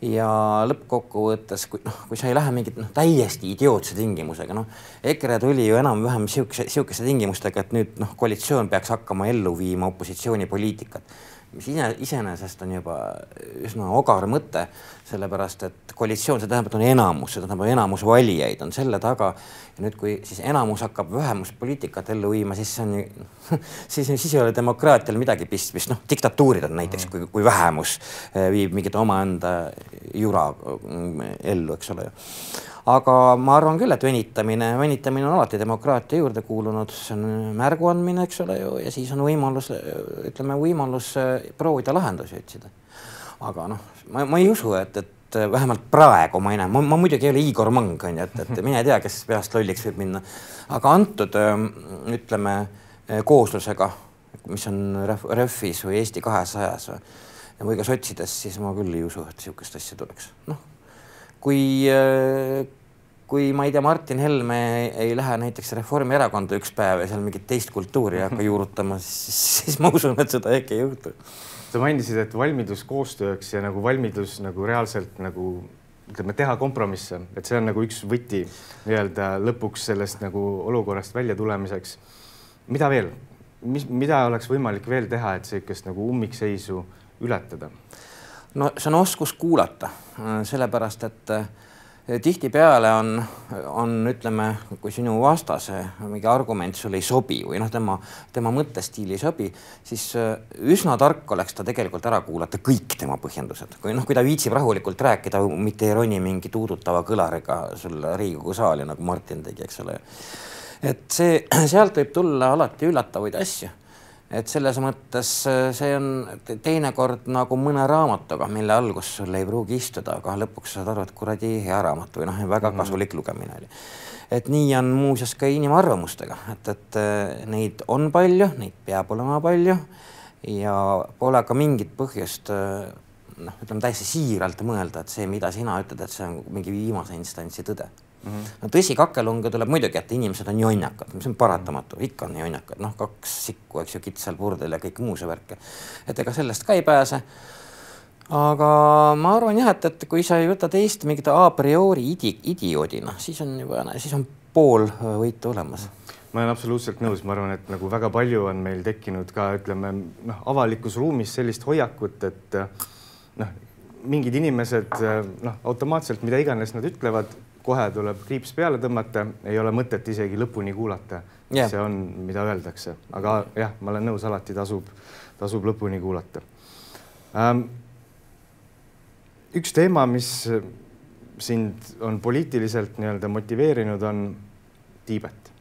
ja 0.02 0.28
lõppkokkuvõttes, 0.70 1.64
kui 1.72 1.82
noh, 1.86 2.04
kui 2.10 2.20
sa 2.20 2.30
ei 2.30 2.36
lähe 2.38 2.52
mingit 2.54 2.78
noh, 2.78 2.90
täiesti 2.94 3.50
idiootse 3.54 3.96
tingimusega, 3.98 4.54
noh, 4.58 4.68
EKRE 5.14 5.40
tuli 5.42 5.66
ju 5.66 5.80
enam-vähem 5.80 6.28
sihukese, 6.30 6.68
sihukeste 6.74 7.06
tingimustega, 7.08 7.66
et 7.66 7.74
nüüd 7.74 7.98
noh, 8.02 8.14
koalitsioon 8.20 8.70
peaks 8.70 8.94
hakkama 8.94 9.30
ellu 9.32 9.56
viima 9.58 9.90
opositsioonipoliitikat 9.90 11.18
mis 11.56 11.68
ise, 11.72 11.88
iseenesest 12.04 12.62
on 12.66 12.74
juba 12.76 12.98
üsna 13.66 13.88
ogar 13.96 14.28
mõte, 14.30 14.66
sellepärast 15.08 15.64
et 15.68 15.96
koalitsioon, 15.98 16.42
see 16.42 16.50
tähendab, 16.50 16.72
et 16.72 16.78
on 16.80 16.86
enamus, 16.86 17.34
see 17.34 17.44
tähendab 17.44 17.64
enamus 17.68 18.04
valijaid 18.06 18.62
on 18.66 18.74
selle 18.76 19.00
taga. 19.04 19.34
ja 19.78 19.86
nüüd, 19.86 19.96
kui 20.00 20.18
siis 20.28 20.42
enamus 20.44 20.82
hakkab 20.86 21.12
vähemuspoliitikat 21.14 22.10
ellu 22.16 22.32
viima, 22.34 22.56
siis 22.58 22.74
on 22.84 22.96
ju, 23.00 23.28
siis, 23.94 24.08
siis 24.08 24.34
ei 24.34 24.42
ole 24.42 24.56
demokraatial 24.56 25.18
midagi 25.18 25.46
pistmist, 25.46 25.92
noh, 25.94 26.04
diktatuurid 26.10 26.68
on 26.68 26.76
näiteks, 26.82 27.08
kui, 27.12 27.28
kui 27.32 27.46
vähemus 27.46 28.00
eh, 28.34 28.50
viib 28.52 28.76
mingit 28.76 28.96
omaenda 28.96 29.72
jura 30.14 30.50
mm, 30.52 31.38
ellu, 31.56 31.78
eks 31.78 31.96
ole 31.96 32.10
aga 32.88 33.36
ma 33.40 33.58
arvan 33.60 33.80
küll, 33.80 33.92
et 33.92 34.04
venitamine, 34.04 34.72
venitamine 34.80 35.28
on 35.28 35.36
alati 35.36 35.60
demokraatia 35.60 36.22
juurde 36.22 36.44
kuulunud, 36.48 36.94
see 36.94 37.18
on 37.18 37.52
märgu 37.58 37.90
andmine, 37.92 38.24
eks 38.28 38.42
ole 38.46 38.58
ju, 38.62 38.72
ja 38.80 38.94
siis 38.94 39.12
on 39.16 39.26
võimalus, 39.26 39.72
ütleme, 40.30 40.56
võimalus 40.62 41.12
äh, 41.20 41.50
proovida 41.58 41.96
lahendusi 41.96 42.40
otsida. 42.40 42.72
aga 43.44 43.68
noh, 43.74 43.84
ma, 44.14 44.24
ma 44.26 44.40
ei 44.40 44.48
usu, 44.50 44.72
et, 44.80 44.98
et 45.04 45.40
vähemalt 45.52 45.84
praegu 45.92 46.40
ma 46.40 46.54
ei 46.56 46.62
näe, 46.62 46.72
ma 46.72 46.98
muidugi 46.98 47.28
ei 47.28 47.34
ole 47.34 47.44
Igor 47.44 47.70
Mang, 47.76 48.04
on 48.04 48.22
ju, 48.22 48.24
et, 48.24 48.40
et 48.46 48.64
mine 48.64 48.84
tea, 48.88 49.02
kes 49.04 49.20
peast 49.28 49.58
lolliks 49.58 49.84
võib 49.90 50.02
minna. 50.06 50.24
aga 50.80 50.96
antud 50.96 51.36
ähm, 51.36 51.68
ütleme 52.16 52.56
äh, 52.62 53.20
kooslusega, 53.28 53.92
mis 54.48 54.68
on 54.72 55.04
ref, 55.10 55.28
Refis 55.36 55.84
või 55.84 56.00
Eesti 56.00 56.24
kahesajas 56.24 56.92
või 57.68 57.76
ka 57.76 57.84
sotsides, 57.84 58.32
siis 58.46 58.60
ma 58.64 58.72
küll 58.78 58.96
ei 58.96 59.04
usu, 59.04 59.26
et 59.28 59.36
niisugust 59.42 59.76
asja 59.76 60.00
tuleks. 60.00 60.32
noh, 60.48 60.77
kui 61.42 61.62
äh, 61.92 62.66
kui 63.28 63.52
ma 63.52 63.66
ei 63.68 63.74
tea, 63.76 63.84
Martin 63.84 64.22
Helme 64.24 64.60
ei 64.96 65.12
lähe 65.18 65.36
näiteks 65.42 65.74
Reformierakonda 65.82 66.56
üks 66.58 66.72
päev 66.76 67.04
ja 67.04 67.10
seal 67.12 67.24
mingit 67.26 67.44
teist 67.50 67.74
kultuuri 67.76 68.22
ei 68.22 68.24
hakka 68.24 68.46
juurutama, 68.50 69.00
siis, 69.04 69.40
siis 69.66 69.80
ma 69.84 69.92
usun, 69.94 70.16
et 70.24 70.32
seda 70.32 70.54
äkki 70.56 70.78
ei 70.78 70.86
juhtu. 70.86 71.12
sa 71.68 71.82
mainisid, 71.84 72.22
et 72.24 72.38
valmidus 72.38 72.86
koostööks 72.88 73.52
ja 73.54 73.62
nagu 73.66 73.84
valmidus 73.84 74.40
nagu 74.44 74.66
reaalselt 74.66 75.20
nagu 75.20 75.50
ütleme, 76.08 76.34
teha 76.40 76.56
kompromisse, 76.56 77.20
et 77.36 77.46
see 77.46 77.58
on 77.60 77.68
nagu 77.68 77.84
üks 77.84 78.00
võti 78.08 78.46
nii-öelda 78.88 79.34
lõpuks 79.44 79.90
sellest 79.90 80.24
nagu 80.24 80.44
olukorrast 80.72 81.16
välja 81.16 81.36
tulemiseks. 81.36 81.98
mida 82.72 82.88
veel, 82.90 83.12
mis, 83.62 83.90
mida 83.90 84.24
oleks 84.30 84.48
võimalik 84.48 84.88
veel 84.88 85.12
teha, 85.12 85.36
et 85.36 85.44
niisugust 85.44 85.90
nagu 85.90 86.08
ummikseisu 86.14 86.86
ületada? 87.28 87.70
No 88.56 88.72
see 88.78 88.92
on 88.92 89.02
oskus 89.02 89.34
kuulata, 89.34 89.90
sellepärast 90.48 91.04
et 91.04 91.32
äh, 91.36 91.48
tihtipeale 92.24 92.92
on, 92.94 93.24
on, 93.68 93.96
ütleme, 94.08 94.48
kui 94.82 94.92
sinu 94.96 95.18
vastase 95.22 95.82
mingi 96.08 96.28
argument 96.28 96.76
sulle 96.76 97.02
ei 97.02 97.06
sobi 97.06 97.42
või 97.46 97.60
noh, 97.60 97.70
tema, 97.72 97.98
tema 98.34 98.52
mõttestiil 98.56 99.12
ei 99.12 99.22
sobi, 99.22 99.50
siis 99.84 100.06
äh, 100.16 100.34
üsna 100.72 100.98
tark 100.98 101.32
oleks 101.36 101.58
ta 101.58 101.66
tegelikult 101.68 102.06
ära 102.08 102.22
kuulata 102.26 102.62
kõik 102.64 102.98
tema 103.00 103.20
põhjendused, 103.22 103.80
kui 103.82 103.96
noh, 103.96 104.08
kui 104.08 104.16
ta 104.16 104.24
viitsib 104.26 104.56
rahulikult 104.56 105.02
rääkida, 105.10 105.42
mitte 105.52 105.90
ei 105.90 105.98
roni 105.98 106.22
mingi 106.24 106.52
tuudutava 106.54 107.04
kõlariga 107.08 107.62
sulle 107.78 108.16
Riigikogu 108.18 108.56
saali, 108.56 108.88
nagu 108.88 109.04
Martin 109.04 109.44
tegi, 109.44 109.68
eks 109.68 109.84
ole. 109.84 110.00
et 110.82 111.04
see, 111.12 111.44
sealt 111.74 112.00
võib 112.00 112.16
tulla 112.16 112.54
alati 112.56 112.88
üllatavaid 112.88 113.36
asju 113.42 113.74
et 114.32 114.50
selles 114.52 114.80
mõttes 114.84 115.30
äh, 115.48 115.70
see 115.76 115.94
on 115.96 116.10
teinekord 116.64 117.30
nagu 117.32 117.60
mõne 117.60 117.86
raamatuga, 117.88 118.50
mille 118.52 118.76
algus 118.76 119.14
sul 119.20 119.36
ei 119.38 119.48
pruugi 119.48 119.78
istuda, 119.80 120.18
aga 120.20 120.36
lõpuks 120.44 120.78
saad 120.78 120.92
aru, 120.92 121.06
et 121.08 121.16
kuradi 121.16 121.54
hea 121.64 121.80
raamat 121.86 122.20
või 122.20 122.28
noh, 122.30 122.44
väga 122.44 122.72
mhm. 122.72 122.84
kasulik 122.84 123.16
lugemine 123.18 123.56
oli. 123.60 123.72
et 124.32 124.50
nii 124.52 124.76
on 124.76 124.92
muuseas 124.98 125.36
ka 125.40 125.48
inimarvamustega, 125.48 126.38
et, 126.54 126.72
et 126.76 127.00
äh, 127.00 127.46
neid 127.48 127.86
on 127.88 128.12
palju, 128.12 128.52
neid 128.60 128.76
peab 128.86 129.12
olema 129.16 129.40
palju 129.44 129.78
ja 130.48 130.74
pole 131.20 131.44
ka 131.48 131.56
mingit 131.58 131.96
põhjust 131.98 132.52
äh, 132.52 132.90
noh, 133.38 133.62
ütleme 133.64 133.84
täiesti 133.84 134.10
siiralt 134.12 134.62
mõelda, 134.68 135.06
et 135.06 135.14
see, 135.14 135.30
mida 135.30 135.54
sina 135.56 135.80
ütled, 135.84 136.04
et 136.04 136.12
see 136.12 136.28
on 136.28 136.42
mingi 136.52 136.74
viimase 136.74 137.16
instantsi 137.16 137.64
tõde 137.64 137.88
Mm 138.24 138.32
-hmm. 138.32 138.48
no 138.62 138.70
tõsi, 138.74 138.96
kakelunge 138.96 139.50
tuleb 139.50 139.70
muidugi, 139.70 139.98
et 139.98 140.12
inimesed 140.12 140.48
on 140.48 140.60
jonnakad, 140.60 141.14
mis 141.14 141.28
on 141.28 141.36
paratamatu, 141.36 141.98
ikka 142.00 142.26
on 142.26 142.38
jonnakad, 142.38 142.80
noh, 142.80 142.96
kaks 142.98 143.46
sikku, 143.46 143.80
eks 143.80 143.96
ju, 143.96 144.00
kitsal 144.00 144.36
purdel 144.36 144.72
ja 144.72 144.80
kõik 144.80 145.00
muu 145.00 145.16
see 145.16 145.28
värk. 145.28 145.58
et 146.08 146.20
ega 146.20 146.34
sellest 146.34 146.64
ka 146.64 146.74
ei 146.74 146.82
pääse. 146.82 147.22
aga 148.30 149.16
ma 149.16 149.36
arvan 149.36 149.58
jah, 149.58 149.70
et, 149.70 149.86
et 149.86 150.06
kui 150.10 150.24
sa 150.24 150.38
ei 150.38 150.50
võta 150.50 150.70
teist 150.70 151.06
mingit 151.06 151.28
a 151.28 151.50
priori 151.50 152.12
idi, 152.12 152.40
idioodina, 152.44 153.14
siis 153.18 153.42
on 153.42 153.60
juba, 153.60 153.86
siis 153.98 154.14
on 154.14 154.28
pool 154.54 154.88
võitu 155.02 155.50
olemas 155.50 155.90
ma 156.34 156.44
olen 156.44 156.52
absoluutselt 156.52 157.00
nõus, 157.02 157.24
ma 157.24 157.34
arvan, 157.34 157.52
et 157.56 157.70
nagu 157.72 157.90
väga 157.90 158.10
palju 158.14 158.44
on 158.46 158.60
meil 158.62 158.84
tekkinud 158.86 159.32
ka 159.34 159.54
ütleme 159.58 159.94
noh, 160.28 160.42
avalikus 160.46 160.98
ruumis 161.00 161.34
sellist 161.34 161.64
hoiakut, 161.66 162.24
et 162.24 162.58
noh, 163.38 163.54
mingid 164.08 164.36
inimesed 164.36 164.94
noh, 165.44 165.58
automaatselt 165.68 166.22
mida 166.28 166.40
iganes 166.44 166.76
nad 166.76 166.86
ütlevad, 166.86 167.32
kohe 167.68 167.90
tuleb 167.92 168.24
kriips 168.28 168.54
peale 168.56 168.80
tõmmata, 168.82 169.26
ei 169.48 169.60
ole 169.60 169.74
mõtet 169.76 170.08
isegi 170.14 170.40
lõpuni 170.40 170.74
kuulata 170.76 171.22
yeah., 171.54 171.70
see 171.70 171.82
on, 171.82 171.98
mida 172.28 172.46
öeldakse, 172.48 172.96
aga 173.18 173.42
jah, 173.58 173.76
ma 173.82 173.92
olen 173.94 174.08
nõus, 174.12 174.24
alati 174.28 174.56
tasub, 174.56 174.88
tasub 175.40 175.68
lõpuni 175.68 176.00
kuulata 176.04 176.44
ähm,. 177.36 177.68
üks 179.58 179.76
teema, 179.76 180.06
mis 180.08 180.32
sind 181.40 181.94
on 182.02 182.20
poliitiliselt 182.22 182.98
nii-öelda 182.98 183.30
motiveerinud, 183.30 184.02
on 184.02 184.24
Tiibet. 185.06 185.52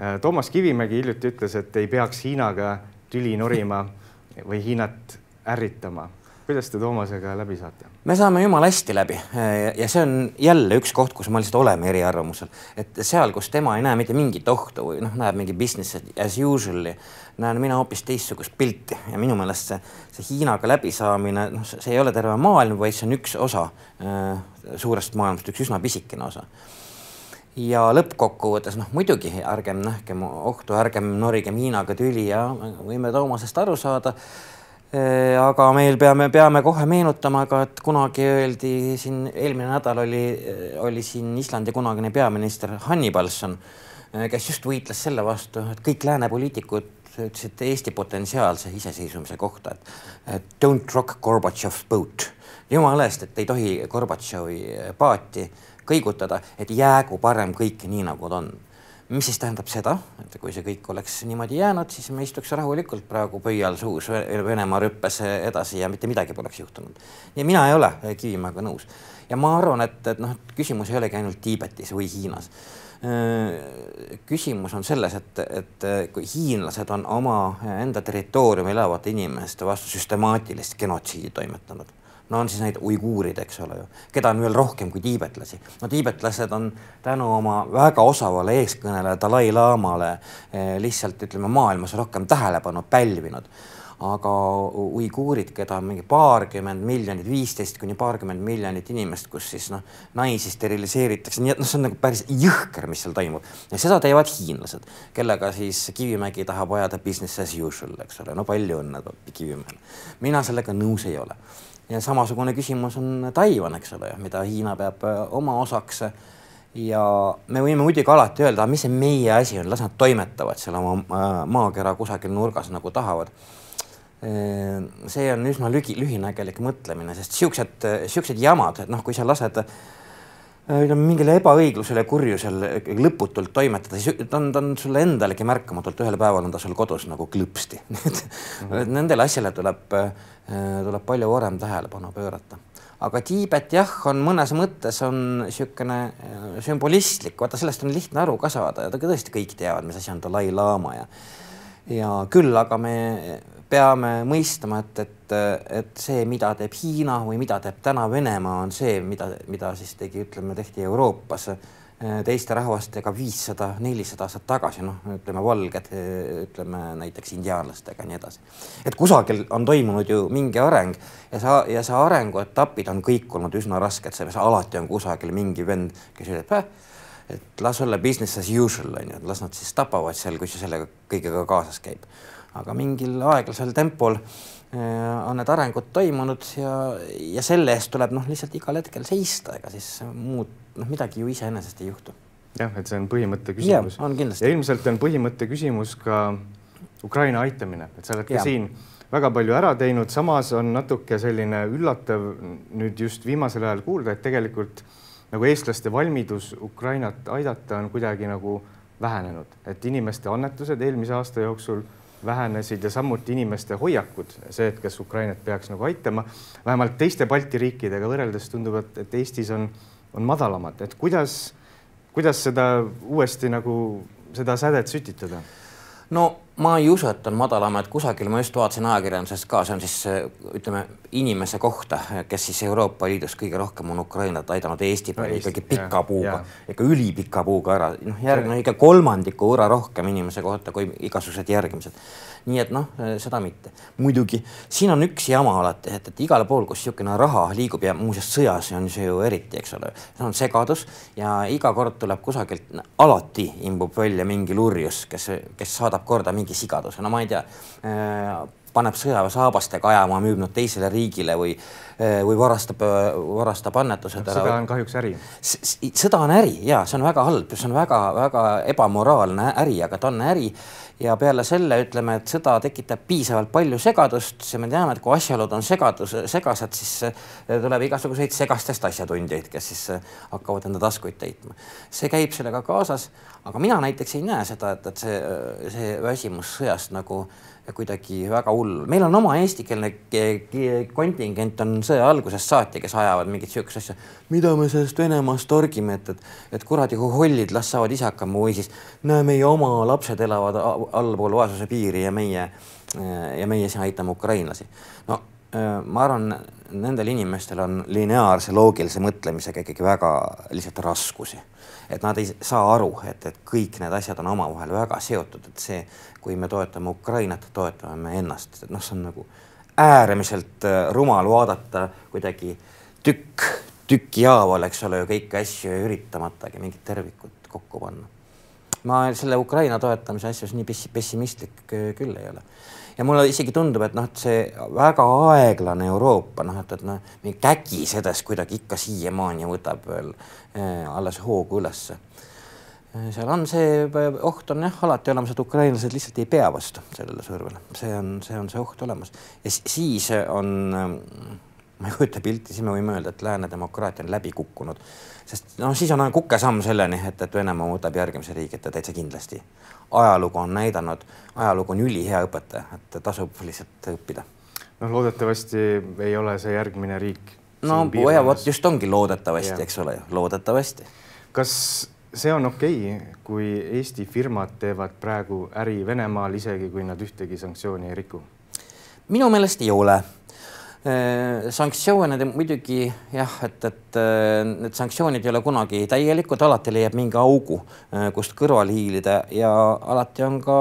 Äh, 0.00 0.20
Toomas 0.20 0.50
Kivimägi 0.50 1.00
hiljuti 1.00 1.32
ütles, 1.32 1.56
et 1.56 1.76
ei 1.76 1.88
peaks 1.90 2.24
Hiinaga 2.24 2.78
tüli 3.10 3.32
norima 3.40 3.84
või 4.44 4.60
Hiinat 4.64 5.16
ärritama 5.48 6.08
kuidas 6.50 6.70
te 6.70 6.78
Toomasega 6.78 7.36
läbi 7.38 7.56
saate? 7.56 7.86
me 8.04 8.16
saame 8.16 8.42
jumala 8.42 8.66
hästi 8.66 8.94
läbi. 8.94 9.18
Ja 9.76 9.86
see 9.88 10.02
on 10.02 10.14
jälle 10.38 10.80
üks 10.80 10.90
koht, 10.96 11.12
kus 11.14 11.28
me 11.30 11.38
lihtsalt 11.38 11.60
oleme 11.60 11.86
eriarvamusel, 11.92 12.50
et 12.80 12.98
seal, 13.06 13.30
kus 13.32 13.52
tema 13.54 13.76
ei 13.78 13.84
näe 13.86 13.94
mitte 14.00 14.16
mingit 14.16 14.48
ohtu 14.50 14.88
või 14.88 15.04
noh, 15.04 15.14
näeb 15.20 15.38
mingi 15.38 15.54
business 15.54 16.00
as 16.18 16.40
usual'i, 16.42 16.96
näen 17.38 17.62
mina 17.62 17.78
hoopis 17.78 18.02
teistsugust 18.08 18.56
pilti. 18.58 18.98
Ja 19.12 19.20
minu 19.22 19.38
meelest 19.38 19.70
see, 19.70 19.80
see 20.16 20.28
Hiinaga 20.32 20.72
läbisaamine, 20.72 21.46
noh, 21.54 21.66
see 21.70 21.94
ei 21.94 22.02
ole 22.02 22.12
terve 22.16 22.34
maailm, 22.40 22.80
vaid 22.82 22.98
see 22.98 23.06
on 23.06 23.14
üks 23.20 23.38
osa 23.38 23.68
äh, 24.02 24.42
suurest 24.74 25.14
maailmast, 25.20 25.54
üks 25.54 25.66
üsna 25.68 25.78
pisikene 25.82 26.26
osa. 26.26 26.46
Ja 27.60 27.88
lõppkokkuvõttes 27.94 28.78
noh, 28.78 28.90
muidugi 28.96 29.36
ärgem 29.46 29.84
nähkem 29.86 30.22
ohtu, 30.26 30.74
ärgem 30.78 31.14
norigem 31.22 31.58
Hiinaga 31.62 31.94
tüli 31.98 32.26
ja 32.30 32.48
võime 32.82 33.14
Toomasest 33.14 33.58
aru 33.62 33.78
saada 33.78 34.18
aga 34.90 35.68
meil 35.76 35.98
peame, 35.98 36.26
peame 36.34 36.62
kohe 36.66 36.86
meenutama 36.86 37.44
ka, 37.46 37.62
et 37.62 37.82
kunagi 37.84 38.24
öeldi 38.26 38.96
siin, 38.98 39.28
eelmine 39.30 39.68
nädal 39.70 40.02
oli, 40.02 40.24
oli 40.82 41.02
siin 41.06 41.36
Islandi 41.38 41.72
kunagine 41.72 42.10
peaminister 42.10 42.74
Hannibalsson, 42.88 43.54
kes 44.30 44.48
just 44.50 44.66
võitles 44.66 45.04
selle 45.06 45.22
vastu, 45.22 45.62
et 45.70 45.82
kõik 45.86 46.06
lääne 46.08 46.28
poliitikud 46.32 46.96
ütlesid 47.20 47.62
Eesti 47.66 47.90
potentsiaalse 47.90 48.70
iseseisvumise 48.74 49.36
kohta, 49.36 49.74
et, 49.74 49.90
et 50.36 50.54
don't 50.64 50.94
rock 50.94 51.20
Gorbatšov's 51.22 51.84
boat. 51.90 52.30
jumala 52.70 53.04
eest, 53.04 53.22
et 53.22 53.38
ei 53.38 53.46
tohi 53.46 53.70
Gorbatšovi 53.90 54.58
paati 54.98 55.46
kõigutada, 55.86 56.40
et 56.58 56.70
jäägu 56.70 57.18
parem 57.18 57.54
kõik 57.54 57.86
nii, 57.86 58.02
nagu 58.06 58.28
ta 58.30 58.42
on 58.42 58.50
mis 59.10 59.26
siis 59.26 59.38
tähendab 59.42 59.66
seda, 59.70 59.96
et 60.22 60.36
kui 60.38 60.52
see 60.54 60.62
kõik 60.66 60.86
oleks 60.92 61.16
niimoodi 61.26 61.58
jäänud, 61.58 61.90
siis 61.90 62.10
me 62.14 62.22
istuks 62.22 62.52
rahulikult 62.54 63.08
praegu 63.08 63.40
pöial 63.42 63.78
suus 63.80 64.10
Venemaa 64.46 64.78
rüppes 64.84 65.20
edasi 65.26 65.80
ja 65.80 65.88
mitte 65.90 66.06
midagi 66.10 66.34
poleks 66.34 66.60
juhtunud. 66.60 67.00
ja 67.36 67.44
mina 67.44 67.66
ei 67.68 67.74
ole 67.74 67.92
Kivimäega 68.16 68.62
nõus. 68.62 68.86
ja 69.30 69.36
ma 69.36 69.56
arvan, 69.58 69.80
et, 69.80 70.06
et 70.06 70.18
noh, 70.22 70.36
küsimus 70.54 70.90
ei 70.90 71.00
olegi 71.02 71.16
ainult 71.16 71.40
Tiibetis 71.40 71.92
või 71.92 72.06
Hiinas. 72.12 72.50
küsimus 74.26 74.74
on 74.74 74.84
selles, 74.84 75.14
et, 75.14 75.38
et 75.48 76.12
kui 76.12 76.26
hiinlased 76.34 76.90
on 76.90 77.06
oma 77.06 77.38
enda 77.80 78.02
territooriumil 78.02 78.76
elavate 78.76 79.10
inimeste 79.10 79.66
vastu 79.66 79.88
süstemaatilist 79.96 80.78
genotsiidi 80.78 81.30
toimetanud 81.30 81.99
no 82.30 82.40
on 82.40 82.48
siis 82.48 82.62
neid 82.62 82.78
uiguurid, 82.80 83.38
eks 83.42 83.60
ole 83.64 83.80
ju, 83.80 83.88
keda 84.12 84.30
on 84.30 84.40
veel 84.44 84.54
rohkem 84.54 84.90
kui 84.90 85.02
tiibetlasi. 85.04 85.60
no 85.82 85.88
tiibetlased 85.88 86.52
on 86.52 86.70
tänu 87.02 87.26
oma 87.34 87.64
väga 87.72 88.02
osavale 88.02 88.54
eeskõnele 88.62 89.16
Dalai-laamale 89.20 90.10
eh, 90.12 90.76
lihtsalt 90.82 91.22
ütleme 91.26 91.48
maailmas 91.48 91.94
rohkem 91.98 92.26
tähelepanu 92.26 92.84
pälvinud 92.90 93.50
aga 94.00 94.32
uiguurid, 94.96 95.50
keda 95.56 95.76
on 95.76 95.90
mingi 95.90 96.04
paarkümmend 96.08 96.84
miljonit, 96.88 97.26
viisteist 97.28 97.78
kuni 97.80 97.94
paarkümmend 98.00 98.40
miljonit 98.44 98.88
inimest, 98.94 99.28
kus 99.32 99.50
siis 99.52 99.70
noh, 99.74 99.82
naisi 100.16 100.52
steriliseeritakse, 100.54 101.42
nii 101.44 101.54
et 101.54 101.60
noh, 101.60 101.68
see 101.68 101.80
on 101.80 101.88
nagu 101.88 101.98
päris 102.00 102.24
jõhker, 102.28 102.88
mis 102.88 103.04
seal 103.04 103.16
toimub 103.16 103.44
ja 103.70 103.80
seda 103.80 104.00
teevad 104.00 104.30
hiinlased, 104.32 104.88
kellega 105.16 105.52
siis 105.56 105.82
Kivimägi 105.94 106.46
tahab 106.48 106.72
ajada 106.78 107.00
business 107.02 107.42
as 107.44 107.52
usual, 107.60 107.98
eks 108.04 108.22
ole, 108.24 108.36
no 108.38 108.46
palju 108.48 108.80
õnne 108.80 109.02
Kivimäele. 109.32 109.80
mina 110.24 110.42
sellega 110.46 110.72
nõus 110.76 111.04
ei 111.10 111.18
ole 111.20 111.36
ja 111.90 112.00
samasugune 112.00 112.54
küsimus 112.54 112.96
on 112.96 113.30
Taiwan, 113.34 113.74
eks 113.74 113.92
ole, 113.98 114.12
mida 114.22 114.42
Hiina 114.46 114.76
peab 114.76 115.04
äh, 115.04 115.22
oma 115.30 115.58
osaks. 115.60 116.04
ja 116.74 117.02
me 117.48 117.62
võime 117.64 117.82
muidugi 117.82 118.06
alati 118.10 118.44
öelda, 118.46 118.66
mis 118.70 118.84
see 118.86 118.92
meie 118.94 119.32
asi 119.34 119.58
on, 119.58 119.66
las 119.70 119.80
nad 119.82 119.96
toimetavad 119.98 120.58
seal 120.58 120.76
oma 120.78 120.94
äh, 121.02 121.24
maakera 121.46 121.94
kusagil 121.98 122.30
nurgas 122.30 122.70
nagu 122.70 122.90
tahavad. 122.90 123.32
Äh, 124.20 124.82
see 125.08 125.30
on 125.32 125.46
üsna 125.48 125.70
lügi, 125.72 125.96
lühinägelik 125.98 126.60
mõtlemine, 126.64 127.16
sest 127.16 127.38
siuksed, 127.38 127.88
siuksed 128.12 128.40
jamad, 128.40 128.84
et 128.84 128.92
noh, 128.92 129.04
kui 129.06 129.16
sa 129.16 129.26
lased 129.28 129.62
ütleme 130.70 131.02
mingile 131.02 131.34
ebaõiglusele, 131.40 132.04
kurjusel 132.06 132.60
lõputult 133.00 133.50
toimetada, 133.56 133.98
siis 133.98 134.20
ta 134.30 134.38
on, 134.38 134.52
ta 134.54 134.60
on 134.62 134.76
sulle 134.78 135.00
endalegi 135.02 135.42
märkamatult, 135.48 136.04
ühel 136.04 136.18
päeval 136.20 136.46
on 136.46 136.52
ta 136.54 136.60
sul 136.62 136.76
kodus 136.78 137.08
nagu 137.10 137.26
klõpsti 137.26 137.80
mm. 137.88 137.96
-hmm. 138.04 138.92
Nendele 138.92 139.24
asjale 139.24 139.50
tuleb 139.56 139.96
äh, 139.98 140.12
Äh, 140.50 140.80
tuleb 140.82 141.04
palju 141.06 141.28
varem 141.30 141.58
tähelepanu 141.58 142.12
pöörata. 142.12 142.56
aga 143.00 143.20
Tiibet 143.22 143.72
jah, 143.72 143.90
on 144.10 144.18
mõnes 144.24 144.50
mõttes 144.52 144.96
on 145.06 145.44
niisugune 145.44 145.98
äh, 146.10 146.56
sümbolistlik, 146.64 147.36
vaata 147.38 147.56
sellest 147.60 147.84
on 147.86 147.92
lihtne 147.94 148.18
aru 148.24 148.34
ka 148.36 148.50
saada 148.50 148.88
ja 148.88 148.90
tõesti 148.90 149.30
kõik 149.30 149.54
teavad, 149.56 149.86
mis 149.86 150.00
asi 150.00 150.10
on 150.10 150.18
Dalai-laama 150.24 150.94
ja 150.96 151.06
ja 151.90 152.08
küll 152.34 152.56
aga 152.56 152.78
me 152.82 152.94
peame 153.70 154.12
mõistma, 154.26 154.80
et, 154.82 154.98
et, 155.04 155.34
et 155.80 155.92
see, 155.98 156.24
mida 156.26 156.54
teeb 156.58 156.74
Hiina 156.74 157.20
või 157.26 157.38
mida 157.38 157.60
teeb 157.62 157.78
täna 157.82 158.08
Venemaa, 158.10 158.64
on 158.64 158.72
see, 158.74 158.98
mida, 159.00 159.30
mida 159.48 159.74
siis 159.78 159.94
tegi, 159.98 160.24
ütleme, 160.26 160.56
tehti 160.58 160.82
Euroopas 160.88 161.50
Äh, 162.04 162.22
teiste 162.24 162.54
rahvastega 162.56 163.10
viissada, 163.12 163.74
nelisada 163.84 164.24
aastat 164.24 164.46
tagasi, 164.48 164.80
noh, 164.80 165.02
ütleme 165.18 165.42
valged, 165.44 165.90
ütleme 166.46 166.78
näiteks 166.96 167.34
indiaanlastega 167.36 168.06
nii 168.08 168.16
edasi. 168.16 168.40
et 168.88 168.94
kusagil 168.96 169.42
on 169.50 169.66
toimunud 169.68 170.08
ju 170.08 170.22
mingi 170.32 170.58
areng 170.58 170.96
ja 171.32 171.40
sa 171.40 171.58
ja 171.68 171.82
see 171.84 171.98
arenguetapid 171.98 172.88
on 172.88 173.02
kõik 173.04 173.36
olnud 173.36 173.52
üsna 173.60 173.76
rasked, 173.84 174.16
seepärast 174.16 174.40
alati 174.40 174.80
on 174.80 174.88
kusagil 174.88 175.34
mingi 175.36 175.66
vend, 175.66 175.92
kes 176.16 176.32
ütleb 176.32 176.56
äh,, 176.56 176.64
et 177.36 177.60
las 177.60 177.82
olla 177.84 177.98
business 177.98 178.38
as 178.40 178.48
usual 178.48 178.96
on 179.02 179.12
ju, 179.12 179.20
et 179.20 179.28
las 179.34 179.44
nad 179.44 179.52
siis 179.52 179.76
tapavad 179.76 180.16
seal, 180.16 180.40
kui 180.40 180.48
see 180.48 180.64
sellega 180.64 180.88
kõigega 181.04 181.44
kaasas 181.52 181.84
käib. 181.84 182.08
Aga 182.58 182.74
mingil 182.74 183.20
aeglasel 183.32 183.72
tempol 183.76 184.16
äh, 184.16 185.28
on 185.28 185.38
need 185.38 185.52
arengud 185.54 185.90
toimunud 185.94 186.46
ja, 186.58 186.74
ja 187.36 187.44
selle 187.46 187.76
eest 187.76 187.92
tuleb 187.94 188.14
noh, 188.16 188.26
lihtsalt 188.30 188.54
igal 188.58 188.80
hetkel 188.80 189.06
seista, 189.08 189.56
ega 189.58 189.70
siis 189.72 190.00
muud 190.10 190.50
noh, 190.80 190.90
midagi 190.90 191.22
ju 191.22 191.30
iseenesest 191.30 191.82
ei 191.84 191.90
juhtu. 191.90 192.14
jah, 192.58 192.72
et 192.76 192.90
see 192.90 192.98
on 192.98 193.08
põhimõtte 193.10 193.54
küsimus. 193.56 194.00
ja 194.42 194.52
ilmselt 194.52 194.86
on 194.90 194.98
põhimõtte 195.02 195.50
küsimus 195.50 195.96
ka 196.00 196.22
Ukraina 197.04 197.44
aitamine, 197.46 197.88
et 197.96 198.04
sa 198.04 198.16
oled 198.16 198.28
ka 198.28 198.40
ja. 198.40 198.44
siin 198.44 198.68
väga 199.10 199.30
palju 199.34 199.54
ära 199.56 199.74
teinud, 199.78 200.10
samas 200.12 200.52
on 200.56 200.74
natuke 200.74 201.18
selline 201.18 201.64
üllatav 201.70 202.26
nüüd 202.78 202.98
just 203.00 203.24
viimasel 203.26 203.64
ajal 203.66 203.84
kuulda, 203.86 204.14
et 204.14 204.22
tegelikult 204.22 204.84
nagu 205.30 205.46
eestlaste 205.46 205.92
valmidus 205.92 206.52
Ukrainat 206.60 207.28
aidata 207.30 207.78
on 207.78 207.90
kuidagi 207.90 208.28
nagu 208.30 208.60
vähenenud, 209.00 209.56
et 209.66 209.84
inimeste 209.88 210.28
annetused 210.28 210.82
eelmise 210.82 211.14
aasta 211.16 211.46
jooksul 211.46 211.82
vähenesid 212.26 212.84
ja 212.84 212.90
samuti 212.90 213.32
inimeste 213.32 213.74
hoiakud, 213.80 214.34
see, 214.50 214.68
et 214.68 214.80
kas 214.82 215.00
Ukrainat 215.00 215.40
peaks 215.44 215.70
nagu 215.72 215.84
aitama, 215.88 216.24
vähemalt 216.66 216.98
teiste 217.00 217.26
Balti 217.26 217.58
riikidega 217.58 218.08
võrreldes 218.08 218.50
tundub, 218.52 218.76
et, 218.82 218.98
et 219.04 219.16
Eestis 219.22 219.50
on 219.56 219.70
on 220.14 220.22
madalamad, 220.22 220.80
et 220.80 220.94
kuidas, 220.94 221.54
kuidas 222.12 222.42
seda 222.44 222.84
uuesti 223.02 223.50
nagu 223.52 223.74
seda 224.34 224.56
sädet 224.56 224.90
sütitada? 224.90 225.42
no 226.10 226.24
ma 226.60 226.76
ei 226.78 226.88
usu, 226.92 227.08
et 227.08 227.26
on 227.26 227.36
madalamad, 227.40 227.88
kusagil 227.88 228.28
ma 228.28 228.40
just 228.42 228.56
vaatasin 228.56 228.86
ajakirjandusest 228.86 229.46
ka, 229.48 229.62
see 229.64 229.74
on 229.74 229.80
siis 229.80 229.96
ütleme 230.58 230.84
inimese 231.16 231.58
kohta, 231.58 231.98
kes 232.28 232.50
siis 232.50 232.62
Euroopa 232.68 233.08
Liidus 233.08 233.36
kõige 233.40 233.58
rohkem 233.58 233.90
on 233.94 234.02
Ukrainat 234.04 234.50
aidanud, 234.52 234.82
Eesti 234.84 235.14
peal 235.16 235.38
ikkagi 235.38 235.64
pika 235.66 236.02
puuga, 236.06 236.40
ikka 236.68 236.84
ülipika 236.84 237.44
puuga 237.46 237.76
ära, 237.78 237.92
noh, 238.04 238.20
järgmine 238.24 238.60
ikka 238.60 238.76
kolmandiku 238.80 239.54
võrra 239.54 239.70
rohkem 239.72 240.12
inimese 240.12 240.44
kohta 240.44 240.74
kui 240.76 240.90
igasugused 241.08 241.48
järgimised 241.48 241.96
nii 242.48 242.60
et 242.62 242.70
noh, 242.72 242.88
seda 243.20 243.40
mitte. 243.42 243.72
muidugi 244.00 244.40
siin 244.68 244.90
on 244.94 245.04
üks 245.04 245.28
jama 245.28 245.52
alati, 245.60 245.92
et, 245.96 246.08
et 246.08 246.22
igal 246.24 246.44
pool, 246.48 246.64
kus 246.68 246.80
niisugune 246.80 247.16
raha 247.20 247.48
liigub 247.56 247.82
ja 247.84 247.94
muuseas 247.96 248.30
sõjas 248.32 248.70
on 248.76 248.88
see 248.92 249.04
ju 249.04 249.20
eriti, 249.26 249.58
eks 249.60 249.74
ole, 249.76 249.92
see 250.16 250.24
on 250.26 250.36
segadus 250.36 250.86
ja 251.18 251.40
iga 251.52 251.72
kord 251.76 251.98
tuleb 252.00 252.22
kusagilt, 252.24 252.72
alati 252.98 253.46
imbub 253.68 253.96
välja 253.96 254.24
mingi 254.28 254.56
lurjus, 254.56 255.04
kes, 255.10 255.28
kes 255.56 255.76
saadab 255.82 256.06
korda 256.08 256.32
mingi 256.36 256.49
sigaduse, 256.54 257.02
no 257.02 257.08
ma 257.08 257.20
ei 257.20 257.26
tea 257.26 257.44
äh, 257.82 258.48
paneb 258.72 258.98
sõjaväesaabastega 258.98 259.92
ajama, 259.92 260.20
müüb 260.24 260.40
nad 260.42 260.52
teisele 260.54 260.90
riigile 260.92 261.36
või, 261.38 261.54
äh, 261.54 262.20
või 262.26 262.38
varastab, 262.38 262.82
varastab 263.40 263.76
annetused 263.82 264.26
ära. 264.26 264.42
sõda 264.42 264.58
on 264.58 264.66
kahjuks 264.66 264.94
äri. 265.00 265.16
sõda 265.42 266.22
on 266.26 266.30
äri 266.30 266.58
ja 266.66 266.84
see 266.84 266.98
on 266.98 267.06
väga 267.08 267.24
halb, 267.24 267.56
see 267.56 267.68
on 267.70 267.74
väga-väga 267.74 268.44
ebamoraalne 268.74 269.52
äri, 269.56 269.82
aga 269.82 269.98
ta 269.98 270.08
on 270.08 270.20
äri 270.20 270.52
ja 271.00 271.16
peale 271.16 271.44
selle 271.44 271.78
ütleme, 271.84 272.16
et 272.20 272.30
sõda 272.30 272.56
tekitab 272.60 273.02
piisavalt 273.08 273.50
palju 273.52 273.78
segadust, 273.80 274.44
me 274.60 274.68
teame, 274.68 274.94
et 274.94 275.02
kui 275.02 275.14
asjaolud 275.16 275.52
on 275.56 275.64
segadus, 275.64 276.14
segased, 276.30 276.76
siis 276.76 276.92
eh, 277.08 277.22
tuleb 277.48 277.86
igasuguseid 277.88 278.34
segastest 278.36 278.84
asjatundjaid, 278.90 279.48
kes 279.52 279.70
siis 279.72 279.84
eh, 279.96 280.10
hakkavad 280.34 280.68
enda 280.68 280.82
taskuid 280.82 281.16
täitma. 281.20 281.56
see 281.90 282.12
käib 282.12 282.36
sellega 282.36 282.62
kaasas, 282.66 283.08
aga 283.44 283.62
mina 283.62 283.80
näiteks 283.80 284.18
ei 284.18 284.26
näe 284.26 284.44
seda, 284.44 284.74
et, 284.76 284.90
et 284.92 285.04
see, 285.06 285.16
see 285.72 285.94
väsimus 286.04 286.58
sõjast 286.60 286.92
nagu 286.96 287.22
äh, 287.24 287.49
kuidagi 287.74 288.24
väga 288.30 288.52
hull. 288.54 288.84
meil 288.90 289.02
on 289.06 289.14
oma 289.14 289.36
eestikeelne 289.38 289.92
kontingent 290.94 291.60
on 291.60 291.76
sõja 291.86 292.08
algusest 292.10 292.52
saati, 292.52 292.80
kes 292.80 292.94
ajavad 292.94 293.30
mingit 293.30 293.52
sihukest 293.52 293.82
asja, 293.82 293.96
mida 294.30 294.54
me 294.56 294.68
sellest 294.68 294.98
Venemaast 294.98 295.48
torgime, 295.48 295.98
et, 296.00 296.12
et, 296.14 296.28
et 296.58 296.64
kuradi 296.64 296.98
hollid, 297.00 297.54
las 297.54 297.70
saavad 297.70 297.92
ise 297.94 298.08
hakkama 298.08 298.44
või 298.44 298.56
siis 298.58 298.70
näe, 299.02 299.22
meie 299.26 299.44
oma 299.46 299.70
lapsed 299.88 300.20
elavad 300.20 300.58
allpool 300.92 301.38
vaesuse 301.42 301.70
piiri 301.70 302.04
ja 302.04 302.12
meie 302.14 302.50
ja 303.38 303.46
meie 303.46 303.68
siin 303.68 303.84
aitame 303.86 304.10
ukrainlasi. 304.10 304.66
no 305.08 305.20
ma 305.84 306.04
arvan, 306.04 306.34
nendel 306.70 307.08
inimestel 307.10 307.58
on 307.58 307.80
lineaarse 307.90 308.52
loogilise 308.54 309.00
mõtlemisega 309.02 309.64
ikkagi 309.64 309.82
väga 309.82 310.10
lihtsalt 310.54 310.78
raskusi. 310.84 311.40
et 311.90 312.02
nad 312.02 312.18
ei 312.18 312.28
saa 312.40 312.74
aru, 312.74 312.92
et, 313.10 313.26
et 313.26 313.38
kõik 313.44 313.80
need 313.82 313.92
asjad 313.92 314.18
on 314.22 314.28
omavahel 314.30 314.70
väga 314.70 315.00
seotud, 315.02 315.48
et 315.48 315.58
see, 315.58 315.80
kui 316.20 316.36
me 316.36 316.48
toetame 316.48 316.90
Ukrainat, 316.90 317.48
toetame 317.52 317.96
me 317.96 318.18
ennast, 318.18 318.62
et 318.62 318.70
noh, 318.70 318.82
see 318.82 318.94
on 318.94 319.02
nagu 319.08 319.26
äärmiselt 319.80 320.64
äh, 320.64 320.92
rumal 320.94 321.26
vaadata 321.26 321.88
kuidagi 322.12 322.54
tükk 323.02 323.42
tüki 323.90 324.24
haaval, 324.24 324.62
eks 324.68 324.84
ole 324.86 325.00
ju, 325.02 325.06
kõiki 325.10 325.38
asju 325.40 325.76
üritamatagi 325.88 326.60
mingit 326.62 326.84
tervikut 326.86 327.48
kokku 327.50 327.80
panna. 327.82 328.06
ma 328.84 329.00
selle 329.18 329.36
Ukraina 329.36 329.78
toetamise 329.78 330.30
asjus 330.30 330.54
nii 330.54 330.64
pessimistlik 330.94 331.64
küll 331.66 332.14
ei 332.16 332.28
ole 332.30 332.44
ja 333.00 333.04
mulle 333.08 333.24
isegi 333.30 333.52
tundub, 333.56 333.80
et 333.86 333.94
noh, 333.96 334.04
et 334.10 334.20
see 334.20 334.40
väga 334.76 335.06
aeglane 335.30 335.86
Euroopa 335.88 336.44
noh, 336.44 336.58
et, 336.60 336.74
et 336.76 336.82
noh, 336.84 336.98
mingi 337.24 337.38
kägisedes 337.40 338.20
kuidagi 338.28 338.58
ikka 338.60 338.76
siiamaani 338.80 339.48
võtab 339.48 339.86
veel 339.88 340.12
äh, 340.12 340.84
alles 340.84 341.22
hoogu 341.24 341.62
ülesse. 341.62 341.96
Äh, 342.92 343.08
seal 343.16 343.32
on 343.32 343.46
see 343.48 343.86
oht 344.28 344.52
on 344.52 344.66
jah 344.68 344.82
alati 344.84 345.14
olemas, 345.14 345.32
et 345.32 345.40
ukrainlased 345.40 345.96
lihtsalt 345.96 346.20
ei 346.20 346.28
pea 346.28 346.50
vastu 346.52 346.84
sellele 346.92 347.24
survele, 347.24 347.64
see 347.78 347.94
on, 347.96 348.18
see 348.26 348.36
on 348.36 348.52
see 348.52 348.60
oht 348.60 348.84
olemas. 348.84 349.14
Ja 349.46 349.54
siis 349.56 350.10
on, 350.28 350.52
ma 351.80 351.88
ei 351.88 351.96
kujuta 351.96 352.20
pilti, 352.20 352.54
siis 352.54 352.64
me 352.64 352.74
võime 352.76 352.94
öelda, 352.96 353.14
et 353.14 353.22
lääne 353.22 353.50
demokraatia 353.50 354.04
on 354.04 354.10
läbi 354.12 354.32
kukkunud, 354.36 354.80
sest 355.26 355.58
noh, 355.58 355.74
siis 355.76 355.90
on 355.96 356.06
kukesamm 356.12 356.60
selleni, 356.64 357.00
et, 357.08 357.22
et 357.22 357.34
Venemaa 357.34 357.68
võtab 357.72 357.96
järgmise 357.96 358.36
riigi 358.36 358.58
ette 358.60 358.70
täitsa 358.70 358.92
kindlasti 358.92 359.40
ajalugu 359.90 360.38
on 360.38 360.54
näidanud, 360.54 360.98
ajalugu 361.36 361.72
on 361.72 361.80
ülihea 361.80 362.22
õpetaja, 362.24 362.62
et 362.74 363.02
tasub 363.02 363.30
lihtsalt 363.44 363.90
õppida. 363.94 364.22
noh, 364.80 364.90
loodetavasti 364.90 365.58
ei 365.98 366.16
ole 366.16 366.38
see 366.38 366.52
järgmine 366.52 366.98
riik. 366.98 367.32
no 367.62 367.90
ja 368.12 368.24
vot 368.24 368.46
just 368.46 368.66
ongi 368.66 368.86
loodetavasti, 368.86 369.62
eks 369.62 369.78
ole 369.78 369.94
ju, 369.94 370.00
loodetavasti. 370.10 370.84
kas 371.32 371.52
see 372.14 372.32
on 372.32 372.46
okei 372.46 372.96
okay,, 372.96 373.14
kui 373.24 373.50
Eesti 373.78 374.06
firmad 374.06 374.58
teevad 374.58 374.90
praegu 375.00 375.48
äri 375.56 375.86
Venemaal, 375.86 376.34
isegi 376.34 376.70
kui 376.70 376.84
nad 376.84 377.00
ühtegi 377.00 377.38
sanktsiooni 377.38 377.88
ei 377.88 377.94
riku? 377.94 378.22
minu 379.08 379.30
meelest 379.30 379.62
ei 379.62 379.70
ole 379.70 380.02
Äh, 380.80 381.50
sanktsioonid 381.52 382.22
muidugi 382.30 382.86
jah, 383.12 383.32
et, 383.44 383.64
et 383.68 383.96
äh, 384.00 384.46
need 384.48 384.72
sanktsioonid 384.72 385.26
ei 385.26 385.28
ole 385.28 385.42
kunagi 385.44 385.82
täielikud, 385.84 386.40
alati 386.40 386.72
leiab 386.72 386.96
mingi 386.96 387.18
augu, 387.20 387.58
äh, 387.92 388.06
kust 388.16 388.32
kõrvale 388.38 388.72
hiilida 388.72 389.18
ja 389.36 389.50
alati 389.76 390.24
on 390.24 390.38
ka, 390.40 390.56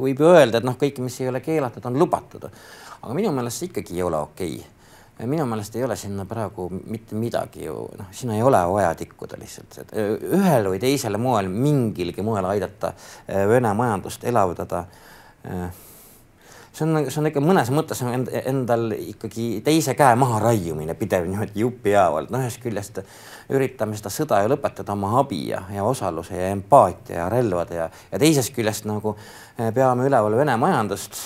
võib 0.00 0.22
ju 0.22 0.30
öelda, 0.30 0.62
et 0.62 0.64
noh, 0.64 0.78
kõik, 0.80 1.02
mis 1.04 1.20
ei 1.20 1.28
ole 1.28 1.44
keelatud, 1.44 1.84
on 1.90 2.00
lubatud. 2.00 2.48
aga 3.02 3.18
minu 3.18 3.34
meelest 3.36 3.60
see 3.60 3.68
ikkagi 3.68 3.98
ei 3.98 4.02
ole 4.08 4.16
okei 4.16 4.56
okay. 4.62 5.28
minu 5.28 5.44
meelest 5.50 5.76
ei 5.76 5.84
ole 5.84 5.96
sinna 6.00 6.24
praegu 6.24 6.70
mitte 6.72 7.14
midagi 7.14 7.66
ju, 7.66 7.76
noh, 7.98 8.08
sinna 8.16 8.40
ei 8.40 8.48
ole 8.48 8.64
vaja 8.72 8.94
tikkuda 8.96 9.36
lihtsalt, 9.36 9.80
et 9.82 9.96
ühel 10.40 10.72
või 10.72 10.80
teisel 10.80 11.20
moel, 11.20 11.52
mingilgi 11.52 12.24
moel 12.24 12.48
aidata 12.54 12.94
Vene 13.28 13.76
majandust 13.76 14.24
elavdada 14.24 14.86
see 16.72 16.86
on, 16.86 17.10
see 17.10 17.20
on 17.20 17.28
ikka 17.28 17.42
mõnes 17.44 17.70
mõttes 17.74 18.00
on 18.04 18.26
endal 18.42 18.94
ikkagi 18.96 19.60
teise 19.64 19.94
käe 19.98 20.16
maha 20.18 20.40
raiumine 20.42 20.94
pidev 20.98 21.26
niimoodi 21.28 21.64
jupihaaval, 21.64 22.30
no 22.32 22.40
ühest 22.40 22.62
küljest 22.62 23.02
üritame 23.52 23.98
seda 23.98 24.12
sõda 24.12 24.40
ju 24.42 24.52
lõpetada 24.54 24.94
oma 24.96 25.18
abi 25.20 25.44
ja, 25.50 25.62
ja 25.74 25.84
osaluse 25.84 26.38
ja 26.38 26.48
empaatia 26.54 27.24
ja 27.24 27.28
relvade 27.32 27.76
ja, 27.76 27.90
ja 28.12 28.22
teisest 28.22 28.54
küljest 28.56 28.88
nagu 28.88 29.16
eh, 29.58 29.68
peame 29.74 30.08
üleval 30.08 30.38
Vene 30.40 30.56
majandust. 30.56 31.20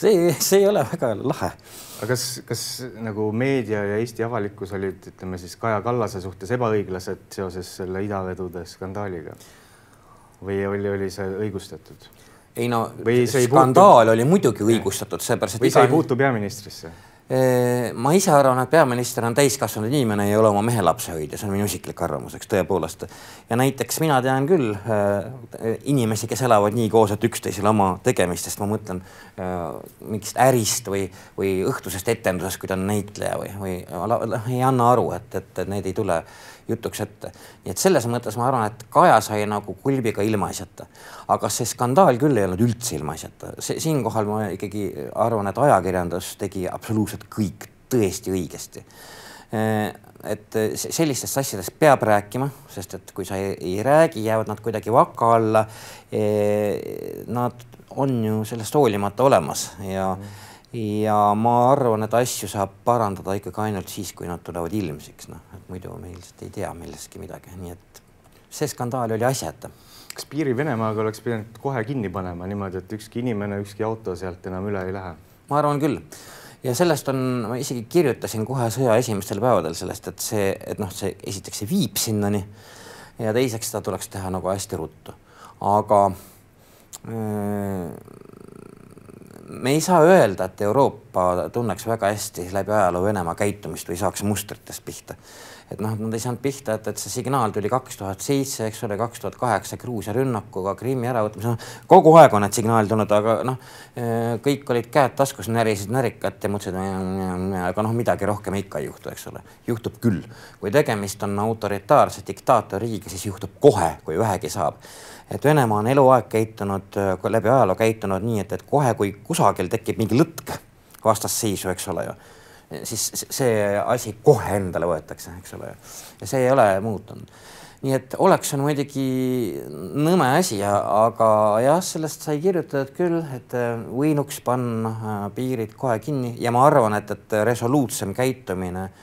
see, 0.00 0.32
see 0.40 0.62
ei 0.62 0.68
ole 0.68 0.86
väga 0.90 1.14
lahe 1.20 1.52
aga 2.04 2.10
kas, 2.10 2.24
kas 2.48 2.62
nagu 3.00 3.30
meedia 3.32 3.84
ja 3.86 3.98
Eesti 4.02 4.24
avalikkus 4.26 4.74
olid, 4.76 5.06
ütleme 5.12 5.38
siis 5.40 5.54
Kaja 5.60 5.80
Kallase 5.84 6.20
suhtes 6.24 6.50
ebaõiglased 6.56 7.28
seoses 7.36 7.70
selle 7.78 8.02
idavedude 8.04 8.64
skandaaliga 8.68 9.36
või 10.44 10.58
oli, 10.68 10.90
oli 10.90 11.10
see 11.12 11.28
õigustatud? 11.46 12.08
Ei 12.56 12.68
no 12.70 12.84
või 13.04 13.24
skandaal 13.26 14.04
puutu... 14.04 14.14
oli 14.14 14.28
muidugi 14.28 14.66
õigustatud, 14.66 15.22
seepärast 15.24 15.58
et 15.58 15.66
või 15.66 15.74
see 15.74 15.88
ei 15.88 15.90
puutu 15.90 16.16
peaministrisse? 16.16 16.92
ma 17.96 18.10
ise 18.12 18.28
arvan, 18.36 18.58
et 18.60 18.68
peaminister 18.68 19.24
on 19.24 19.32
täiskasvanud 19.34 19.88
inimene, 19.88 20.26
ei 20.28 20.36
ole 20.36 20.50
oma 20.50 20.60
mehe 20.62 20.82
lapsehoidja, 20.84 21.38
see 21.40 21.48
on 21.48 21.54
minu 21.54 21.64
isiklik 21.64 22.02
arvamus, 22.04 22.34
eks 22.36 22.50
tõepoolest. 22.52 23.06
ja 23.48 23.56
näiteks 23.56 24.00
mina 24.04 24.18
tean 24.22 24.44
küll 24.46 24.74
äh, 24.76 25.78
inimesi, 25.88 26.28
kes 26.28 26.44
elavad 26.44 26.76
nii 26.76 26.90
koos, 26.92 27.14
et 27.16 27.24
üksteisele 27.24 27.72
oma 27.72 27.94
tegemistest, 28.04 28.60
ma 28.60 28.68
mõtlen 28.68 29.00
äh, 29.40 29.56
mingist 30.04 30.36
ärist 30.36 30.92
või, 30.92 31.06
või 31.38 31.54
õhtusest 31.64 32.12
etendusest, 32.12 32.60
kui 32.60 32.68
ta 32.68 32.76
on 32.76 32.84
näitleja 32.92 33.40
või, 33.40 33.54
või 33.56 34.58
ei 34.58 34.60
anna 34.60 34.92
aru, 34.92 35.08
et, 35.16 35.40
et 35.40 35.64
need 35.64 35.88
ei 35.88 35.96
tule 35.96 36.20
äh, 36.20 36.53
jutuks 36.68 37.00
ette. 37.04 37.32
nii 37.64 37.72
et 37.74 37.80
selles 37.80 38.06
mõttes 38.10 38.36
ma 38.40 38.48
arvan, 38.48 38.70
et 38.70 38.86
Kaja 38.92 39.18
sai 39.24 39.44
nagu 39.50 39.76
kulbiga 39.82 40.22
ilmaasjata. 40.22 40.86
aga 41.28 41.48
see 41.48 41.66
skandaal 41.68 42.18
küll 42.20 42.36
ei 42.36 42.46
olnud 42.48 42.60
üldse 42.60 42.96
ilmaasjata, 42.98 43.54
see 43.58 43.80
siinkohal 43.80 44.28
ma 44.28 44.40
ikkagi 44.54 44.88
arvan, 45.14 45.48
et 45.48 45.58
ajakirjandus 45.58 46.36
tegi 46.40 46.66
absoluutselt 46.70 47.28
kõik 47.32 47.68
tõesti 47.92 48.32
õigesti 48.34 48.84
et 50.24 50.56
sellistest 50.74 51.38
asjadest 51.38 51.74
peab 51.78 52.02
rääkima, 52.02 52.48
sest 52.72 52.96
et 52.96 53.12
kui 53.14 53.26
sa 53.28 53.36
ei, 53.36 53.52
ei 53.60 53.82
räägi, 53.84 54.24
jäävad 54.24 54.48
nad 54.50 54.62
kuidagi 54.64 54.90
vaka 54.90 55.28
alla. 55.36 55.62
Nad 57.36 57.66
on 57.94 58.16
ju 58.24 58.40
sellest 58.48 58.74
hoolimata 58.74 59.22
olemas 59.28 59.68
ja 59.84 60.14
mm 60.16 60.42
ja 60.74 61.16
ma 61.38 61.54
arvan, 61.70 62.02
et 62.06 62.14
asju 62.18 62.48
saab 62.50 62.72
parandada 62.86 63.36
ikkagi 63.38 63.62
ainult 63.68 63.90
siis, 63.92 64.12
kui 64.16 64.26
nad 64.26 64.42
tulevad 64.44 64.74
ilmsiks, 64.74 65.28
noh, 65.30 65.42
et 65.54 65.68
muidu 65.70 65.94
me 66.00 66.10
ilmselt 66.10 66.42
ei 66.46 66.54
tea 66.54 66.70
millestki 66.74 67.22
midagi, 67.22 67.54
nii 67.60 67.74
et 67.74 68.00
see 68.54 68.68
skandaal 68.70 69.14
oli 69.14 69.26
asjata. 69.26 69.70
kas 70.14 70.26
piiri 70.30 70.56
Venemaaga 70.56 71.02
oleks 71.02 71.20
pidanud 71.20 71.58
kohe 71.62 71.84
kinni 71.84 72.10
panema 72.10 72.46
niimoodi, 72.46 72.82
et 72.82 72.92
ükski 72.98 73.22
inimene, 73.22 73.60
ükski 73.62 73.86
auto 73.86 74.16
sealt 74.16 74.46
enam 74.46 74.66
üle 74.70 74.82
ei 74.86 74.94
lähe? 74.94 75.14
ma 75.50 75.58
arvan 75.58 75.80
küll 75.82 76.00
ja 76.64 76.74
sellest 76.74 77.08
on, 77.12 77.18
ma 77.48 77.58
isegi 77.60 77.86
kirjutasin 77.90 78.46
kohe 78.48 78.70
sõja 78.74 78.96
esimestel 78.98 79.42
päevadel 79.42 79.74
sellest, 79.78 80.08
et 80.10 80.22
see, 80.22 80.52
et 80.54 80.82
noh, 80.82 80.90
see 80.90 81.14
esiteks 81.22 81.62
see 81.62 81.70
viib 81.70 81.98
sinnani 82.00 82.42
ja 83.18 83.34
teiseks 83.36 83.70
seda 83.70 83.82
tuleks 83.84 84.10
teha 84.10 84.30
nagu 84.34 84.50
hästi 84.50 84.78
ruttu, 84.80 85.14
aga 85.60 86.00
äh, 87.06 88.33
me 89.48 89.70
ei 89.70 89.80
saa 89.80 90.00
öelda, 90.02 90.44
et 90.44 90.60
Euroopa 90.60 91.48
tunneks 91.52 91.86
väga 91.86 92.12
hästi 92.12 92.48
läbi 92.52 92.72
ajaloo 92.72 93.04
Venemaa 93.04 93.34
käitumist 93.34 93.88
või 93.88 93.98
saaks 94.00 94.22
mustritest 94.22 94.84
pihta. 94.84 95.14
Et 95.74 95.82
noh, 95.82 95.94
nad 95.98 96.14
ei 96.14 96.22
saanud 96.22 96.40
pihta, 96.42 96.76
et, 96.78 96.88
et 96.90 97.00
see 97.00 97.12
signaal 97.12 97.52
tuli 97.54 97.70
kaks 97.72 97.98
tuhat 98.00 98.22
seitse, 98.24 98.68
eks 98.68 98.82
ole, 98.86 98.96
kaks 99.00 99.22
tuhat 99.22 99.38
kaheksa 99.38 99.78
Gruusia 99.80 100.14
rünnakuga, 100.16 100.74
Krimmi 100.78 101.08
äravõtmisega, 101.10 101.70
kogu 101.90 102.14
aeg 102.20 102.34
on 102.36 102.44
need 102.46 102.56
signaalid 102.56 102.90
tulnud, 102.90 103.14
aga 103.18 103.36
noh, 103.48 103.72
kõik 104.44 104.74
olid 104.74 104.90
käed 104.94 105.16
taskus, 105.18 105.50
närisid 105.52 105.92
närikat 105.94 106.44
ja 106.44 106.52
mõtlesid, 106.52 106.78
aga 107.62 107.86
noh, 107.86 107.96
midagi 107.96 108.28
rohkem 108.30 108.58
ikka 108.60 108.82
ei 108.82 108.88
juhtu, 108.88 109.10
eks 109.12 109.26
ole. 109.32 109.42
juhtub 109.66 109.98
küll, 110.02 110.22
kui 110.60 110.72
tegemist 110.74 111.22
on 111.26 111.38
autoritaarse 111.46 112.22
diktaatorriigiga, 112.26 113.10
siis 113.12 113.26
juhtub 113.26 113.58
kohe, 113.60 113.96
kui 114.04 114.18
vähegi 114.18 114.52
saab. 114.52 114.78
Et 115.30 115.44
Venemaa 115.44 115.80
on 115.80 115.88
eluaeg 115.88 116.28
käitunud, 116.28 117.00
läbi 117.32 117.48
ajaloo 117.48 117.76
käitunud 117.80 118.22
nii, 118.22 118.42
et, 118.44 118.52
et 118.52 118.64
kohe, 118.68 118.92
kui 118.94 119.14
kusagil 119.24 119.70
tekib 119.72 119.98
mingi 119.98 120.18
lõtk 120.18 120.52
vastasseisu, 121.04 121.68
eks 121.72 121.88
ole 121.92 122.04
ju, 122.06 122.14
siis 122.82 123.26
see 123.30 123.56
asi 123.80 124.16
kohe 124.22 124.56
endale 124.58 124.88
võetakse, 124.90 125.36
eks 125.40 125.56
ole 125.58 125.74
ja 126.20 126.26
see 126.26 126.44
ei 126.44 126.50
ole 126.52 126.66
muutunud. 126.84 127.30
nii 127.84 127.92
et 127.92 128.14
oleks 128.18 128.54
on 128.56 128.64
muidugi 128.64 129.06
nõme 129.70 130.30
asi, 130.38 130.62
aga 130.64 131.30
jah, 131.64 131.80
sellest 131.84 132.24
sai 132.24 132.38
kirjutatud 132.40 132.94
küll, 132.96 133.18
et 133.36 133.56
võinuks 133.90 134.40
panna 134.44 135.30
piirid 135.34 135.74
kohe 135.76 135.98
kinni 136.00 136.34
ja 136.40 136.52
ma 136.54 136.64
arvan, 136.66 136.96
et, 136.96 137.10
et 137.12 137.36
resoluutsem 137.44 138.14
käitumine 138.16 138.86
äh, 138.88 139.02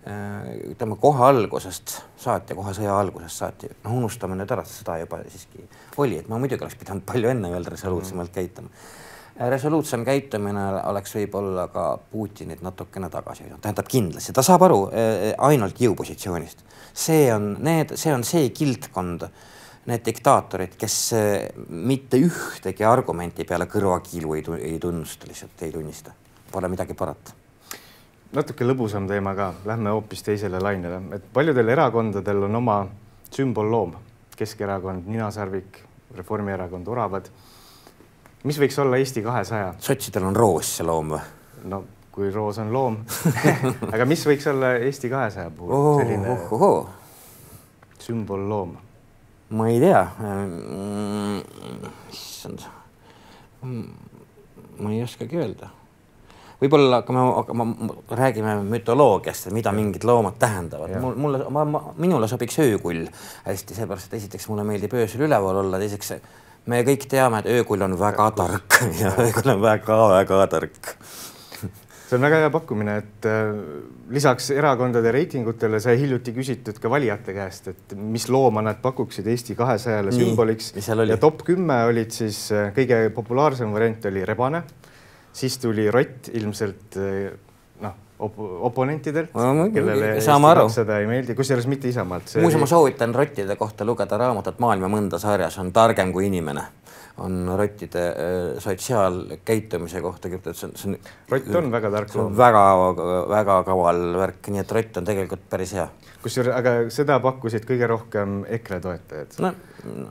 Äh, 0.00 0.70
ütleme 0.72 0.96
kohe 0.96 1.26
algusest 1.26 1.98
saati, 2.16 2.54
kohe 2.56 2.72
sõja 2.72 2.94
algusest 2.96 3.42
saati, 3.42 3.68
noh, 3.84 3.98
unustame 3.98 4.32
nüüd 4.38 4.48
ära, 4.48 4.62
sõda 4.64 4.94
juba 5.02 5.18
siiski 5.28 5.66
oli, 6.00 6.16
et 6.22 6.30
ma 6.30 6.38
muidugi 6.40 6.64
oleks 6.64 6.78
pidanud 6.80 7.04
palju 7.04 7.28
enne 7.28 7.50
veel 7.52 7.68
resoluutsemalt 7.68 8.32
käituma. 8.32 8.72
Äh, 8.72 8.99
resoluutsem 9.48 10.04
käitumine 10.04 10.64
oleks 10.90 11.14
võib-olla 11.16 11.68
ka 11.72 11.84
Putinit 12.10 12.60
natukene 12.62 13.08
tagasi 13.10 13.46
hoidnud, 13.46 13.62
tähendab 13.64 13.88
kindlasti, 13.88 14.34
ta 14.36 14.44
saab 14.44 14.66
aru 14.68 14.80
äh, 14.88 15.30
ainult 15.48 15.80
jõupositsioonist. 15.80 16.64
see 16.94 17.32
on 17.32 17.54
need, 17.64 17.96
see 17.96 18.12
on 18.12 18.24
see 18.26 18.50
kildkond, 18.50 19.28
need 19.88 20.04
diktaatorid, 20.04 20.74
kes 20.78 20.96
mitte 21.68 22.18
ühtegi 22.20 22.84
argumenti 22.84 23.46
peale 23.48 23.66
kõrvakiilu 23.70 24.34
ei, 24.36 24.44
ei 24.72 24.78
tunnusta, 24.78 25.26
lihtsalt 25.30 25.62
ei 25.62 25.72
tunnista, 25.72 26.12
pole 26.52 26.68
midagi 26.68 26.94
parata. 26.94 27.32
Natuke 28.30 28.62
lõbusam 28.62 29.08
teema 29.10 29.32
ka, 29.34 29.48
lähme 29.66 29.90
hoopis 29.90 30.20
teisele 30.22 30.60
lainele, 30.62 31.00
et 31.16 31.24
paljudel 31.34 31.72
erakondadel 31.72 32.44
on 32.46 32.60
oma 32.60 32.76
sümbolloom, 33.34 33.96
Keskerakond 34.36 35.08
ninasarvik, 35.10 35.80
Reformierakond 36.16 36.86
oravad. 36.88 37.26
Mis 38.44 38.60
võiks 38.60 38.78
olla 38.82 39.00
Eesti 39.00 39.22
kahesaja? 39.24 39.72
sotsidel 39.82 40.28
on 40.30 40.36
roos 40.36 40.76
see 40.78 40.86
loom 40.86 41.14
või? 41.14 41.24
no 41.70 41.82
kui 42.14 42.30
roos 42.34 42.58
on 42.62 42.72
loom 42.74 43.00
aga 43.94 44.06
mis 44.08 44.22
võiks 44.26 44.46
olla 44.50 44.74
Eesti 44.80 45.10
kahesaja 45.12 45.50
puhul 45.56 45.74
oh, 45.76 45.90
selline 46.00 46.32
oh, 46.34 46.54
oh, 46.56 46.62
oh. 46.68 47.18
sümbolloom? 48.00 48.76
ma 49.56 49.68
ei 49.72 49.82
tea 49.82 50.04
mm,. 50.20 51.42
issand 52.14 52.64
mm,. 53.62 53.84
ma 54.80 54.94
ei 54.94 55.04
oskagi 55.04 55.40
öelda 55.40 55.70
võib-olla 56.60 57.00
hakkame, 57.00 57.22
hakkame, 57.38 57.66
räägime 58.18 58.58
mütoloogiast, 58.68 59.48
mida 59.56 59.72
mingid 59.72 60.04
loomad 60.04 60.36
tähendavad. 60.38 60.92
mul, 61.00 61.16
mulle, 61.16 61.44
ma, 61.48 61.64
ma, 61.64 61.82
minule 61.96 62.28
sobiks 62.28 62.58
öökull 62.60 63.06
hästi, 63.46 63.76
seepärast 63.78 64.10
et 64.10 64.18
esiteks 64.20 64.48
mulle 64.52 64.66
meeldib 64.68 64.94
öösel 64.96 65.24
üleval 65.24 65.62
olla, 65.62 65.80
teiseks 65.80 66.12
me 66.70 66.84
kõik 66.86 67.08
teame, 67.10 67.42
et 67.42 67.50
öökull 67.58 67.82
on 67.86 67.98
väga 67.98 68.30
tark. 68.38 68.78
Ja 69.00 69.12
öökull 69.18 69.54
on 69.54 69.62
väga-väga 69.64 70.46
tark. 70.52 70.94
See 72.10 72.18
on 72.18 72.24
väga 72.26 72.40
hea 72.42 72.50
pakkumine, 72.50 72.96
et 73.04 73.26
äh, 73.30 73.52
lisaks 74.10 74.48
erakondade 74.50 75.12
reitingutele 75.14 75.78
sai 75.82 75.94
hiljuti 76.00 76.32
küsitud 76.34 76.80
ka 76.82 76.90
valijate 76.90 77.34
käest, 77.36 77.68
et 77.70 77.94
mis 77.94 78.26
looma 78.26 78.64
nad 78.66 78.80
pakuksid 78.82 79.28
Eesti 79.30 79.54
kahesajale 79.58 80.10
sümboliks. 80.16 80.72
ja 81.06 81.20
top 81.22 81.44
kümme 81.46 81.76
olid 81.86 82.10
siis 82.10 82.48
äh, 82.50 82.72
kõige 82.74 83.04
populaarsem 83.14 83.70
variant 83.70 84.10
oli 84.10 84.26
rebane, 84.26 84.64
siis 85.32 85.60
tuli 85.62 85.86
rott 85.94 86.32
ilmselt 86.34 86.98
äh, 86.98 87.30
noh 87.86 88.09
op, 88.20 88.38
oponentidelt 88.70 89.32
kellele 89.74 90.12
seda 90.20 90.98
ei 91.00 91.08
meeldi, 91.08 91.34
kusjuures 91.38 91.68
mitte 91.70 91.88
Isamaalt. 91.90 92.34
muuseas 92.40 92.60
ma 92.60 92.68
soovitan 92.70 93.14
rottide 93.14 93.56
kohta 93.56 93.86
lugeda 93.88 94.18
raamatut 94.20 94.60
Maailma 94.62 94.90
mõnda 94.92 95.20
sarjas 95.22 95.58
on 95.62 95.72
targem 95.72 96.12
kui 96.12 96.26
inimene, 96.28 96.64
on 97.24 97.48
rottide 97.58 98.04
äh, 98.10 98.38
sotsiaalkäitumise 98.62 100.02
kohta 100.04 100.28
kirjutatud, 100.28 100.58
see 100.58 100.68
on, 100.68 100.76
see 100.76 100.92
on. 100.92 101.10
rott 101.32 101.58
on 101.62 101.72
väga 101.72 101.92
tark 101.96 102.14
loom. 102.18 102.36
väga-väga 102.38 103.58
kaval 103.68 104.04
värk, 104.20 104.52
nii 104.52 104.64
et 104.64 104.76
rott 104.78 105.00
on 105.00 105.08
tegelikult 105.08 105.44
päris 105.52 105.74
hea. 105.78 105.88
kusjuures, 106.22 106.54
aga 106.56 106.76
seda 106.92 107.20
pakkusid 107.24 107.66
kõige 107.68 107.88
rohkem 107.90 108.40
EKRE 108.58 108.80
toetajad. 108.86 109.38
no 109.40 109.54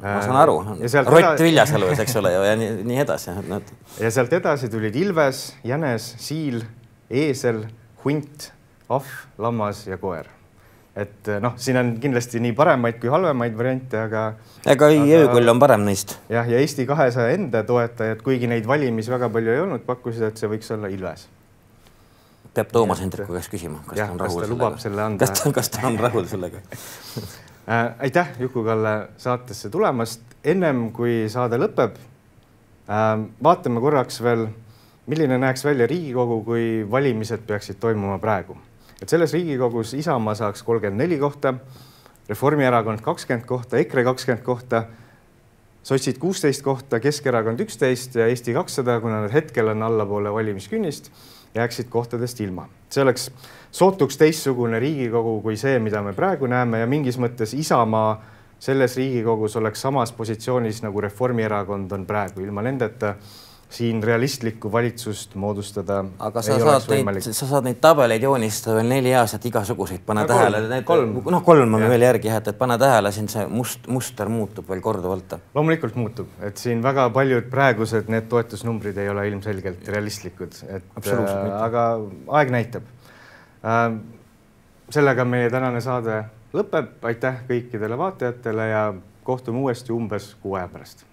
ma 0.02 0.20
saan 0.26 0.40
aru, 0.44 0.60
rott 0.74 1.28
eda... 1.30 1.36
Viljasalus, 1.44 2.06
eks 2.06 2.16
ole 2.22 2.34
ju, 2.34 2.46
ja 2.50 2.56
nii, 2.60 2.72
nii 2.90 3.04
edasi. 3.06 3.36
ja 4.04 4.14
sealt 4.14 4.34
edasi 4.40 4.72
tulid 4.72 4.96
ilves, 4.98 5.50
jänes, 5.68 6.14
siil, 6.22 6.64
eesel 7.10 7.68
hunt, 8.06 8.52
ahv, 8.90 9.08
lammas 9.38 9.86
ja 9.88 9.98
koer. 10.02 10.28
et 11.00 11.28
eh, 11.32 11.40
noh, 11.40 11.54
siin 11.62 11.78
on 11.80 11.92
kindlasti 12.02 12.42
nii 12.44 12.54
paremaid 12.58 12.98
kui 13.00 13.12
halvemaid 13.14 13.58
variante, 13.58 14.00
aga. 14.10 14.24
ega 14.68 14.90
jõukõll 14.92 15.54
on 15.54 15.60
parem 15.62 15.86
neist. 15.88 16.18
jah, 16.30 16.48
ja 16.50 16.60
Eesti 16.60 16.88
kahesaja 16.90 17.36
enda 17.38 17.64
toetajad, 17.64 18.24
kuigi 18.26 18.50
neid 18.52 18.68
valimisi 18.68 19.12
väga 19.14 19.30
palju 19.34 19.54
ei 19.54 19.66
olnud, 19.66 19.86
pakkusid, 19.88 20.32
et 20.32 20.42
see 20.42 20.50
võiks 20.52 20.72
olla 20.76 20.92
Ilves 20.92 21.28
peab 22.54 22.72
Toomas 22.74 23.02
Hendriku 23.04 23.36
käest 23.36 23.52
küsima, 23.52 23.82
kas 23.88 24.00
jah, 24.00 24.10
ta 24.10 24.16
on 24.16 24.20
rahul 24.24 24.42
sellega. 24.44 24.70
selle 24.82 25.04
anda. 25.04 25.26
kas 25.26 25.44
ta, 25.44 25.52
kas 25.54 25.70
ta 25.74 25.86
on 25.88 26.00
rahul 26.02 26.26
sellega 26.30 26.62
äh, 27.74 27.86
aitäh, 28.08 28.34
Juku-Kalle 28.40 28.96
saatesse 29.18 29.70
tulemast. 29.70 30.24
ennem 30.44 30.90
kui 30.96 31.28
saade 31.30 31.60
lõpeb 31.62 32.00
äh,, 32.00 33.14
vaatame 33.44 33.84
korraks 33.84 34.22
veel 34.26 34.48
milline 35.10 35.38
näeks 35.42 35.66
välja 35.66 35.88
Riigikogu, 35.88 36.44
kui 36.46 36.66
valimised 36.92 37.46
peaksid 37.48 37.80
toimuma 37.82 38.20
praegu? 38.20 38.58
et 39.02 39.10
selles 39.10 39.34
Riigikogus 39.34 39.94
Isamaa 39.94 40.36
saaks 40.36 40.64
kolmkümmend 40.64 41.00
neli 41.00 41.18
kohta, 41.20 41.54
Reformierakond 42.30 43.02
kakskümmend 43.02 43.46
kohta, 43.48 43.78
EKRE 43.78 44.04
kakskümmend 44.04 44.44
kohta, 44.44 44.84
sotsid 45.84 46.20
kuusteist 46.20 46.62
kohta, 46.62 47.00
Keskerakond 47.00 47.60
üksteist 47.64 48.16
ja 48.20 48.28
Eesti 48.28 48.54
kakssada, 48.54 49.00
kuna 49.00 49.22
nad 49.24 49.34
hetkel 49.34 49.72
on 49.72 49.84
allapoole 49.84 50.34
valimiskünnist, 50.34 51.10
jääksid 51.56 51.88
kohtadest 51.90 52.42
ilma. 52.42 52.68
see 52.90 53.02
oleks 53.04 53.32
sootuks 53.72 54.18
teistsugune 54.18 54.80
Riigikogu 54.80 55.42
kui 55.42 55.58
see, 55.58 55.80
mida 55.80 56.02
me 56.04 56.14
praegu 56.14 56.48
näeme 56.48 56.80
ja 56.80 56.88
mingis 56.88 57.18
mõttes 57.18 57.54
Isamaa 57.54 58.22
selles 58.60 58.98
Riigikogus 58.98 59.56
oleks 59.56 59.82
samas 59.82 60.12
positsioonis 60.12 60.84
nagu 60.84 61.02
Reformierakond 61.02 61.92
on 61.92 62.06
praegu, 62.06 62.42
ilma 62.42 62.62
nendeta 62.62 63.16
siin 63.70 64.04
realistlikku 64.04 64.72
valitsust 64.72 65.36
moodustada. 65.36 66.04
aga 66.20 66.42
sa 66.42 66.58
saad 66.60 66.88
neid, 66.90 67.22
sa 67.22 67.48
saad 67.48 67.68
neid 67.68 67.78
tabeleid 67.82 68.24
joonistada 68.26 68.80
veel 68.80 68.90
neli 68.90 69.14
aastat 69.16 69.46
igasuguseid, 69.46 70.02
pane 70.06 70.24
no, 70.26 70.30
tähele, 70.32 70.80
kolm, 70.88 71.14
noh, 71.30 71.44
kolm 71.46 71.78
on 71.78 71.86
veel 71.92 72.06
järgi 72.08 72.32
jah, 72.32 72.42
et 72.42 72.58
pane 72.58 72.80
tähele, 72.82 73.12
siin 73.14 73.30
see 73.30 73.46
must, 73.54 73.86
muster 73.88 74.32
muutub 74.34 74.70
veel 74.70 74.82
korduvalt. 74.82 75.36
loomulikult 75.54 76.00
muutub, 76.02 76.32
et 76.46 76.58
siin 76.58 76.82
väga 76.84 77.10
paljud 77.14 77.50
praegused 77.52 78.10
need 78.10 78.26
toetusnumbrid 78.32 78.98
ei 78.98 79.12
ole 79.14 79.28
ilmselgelt 79.30 79.88
realistlikud, 79.88 80.64
et 80.70 81.12
äh, 81.14 81.44
aga 81.60 81.86
aeg 82.40 82.56
näitab 82.56 82.90
äh,. 83.62 83.86
sellega 84.90 85.26
meie 85.30 85.54
tänane 85.54 85.82
saade 85.86 86.24
lõpeb, 86.58 86.98
aitäh 87.06 87.44
kõikidele 87.52 88.02
vaatajatele 88.02 88.68
ja 88.72 88.84
kohtume 89.24 89.62
uuesti 89.62 89.94
umbes 89.94 90.34
kuu 90.42 90.58
aja 90.58 90.66
pärast 90.74 91.06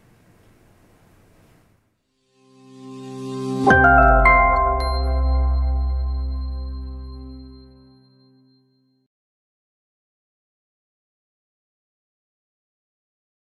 嗯。 3.67 4.36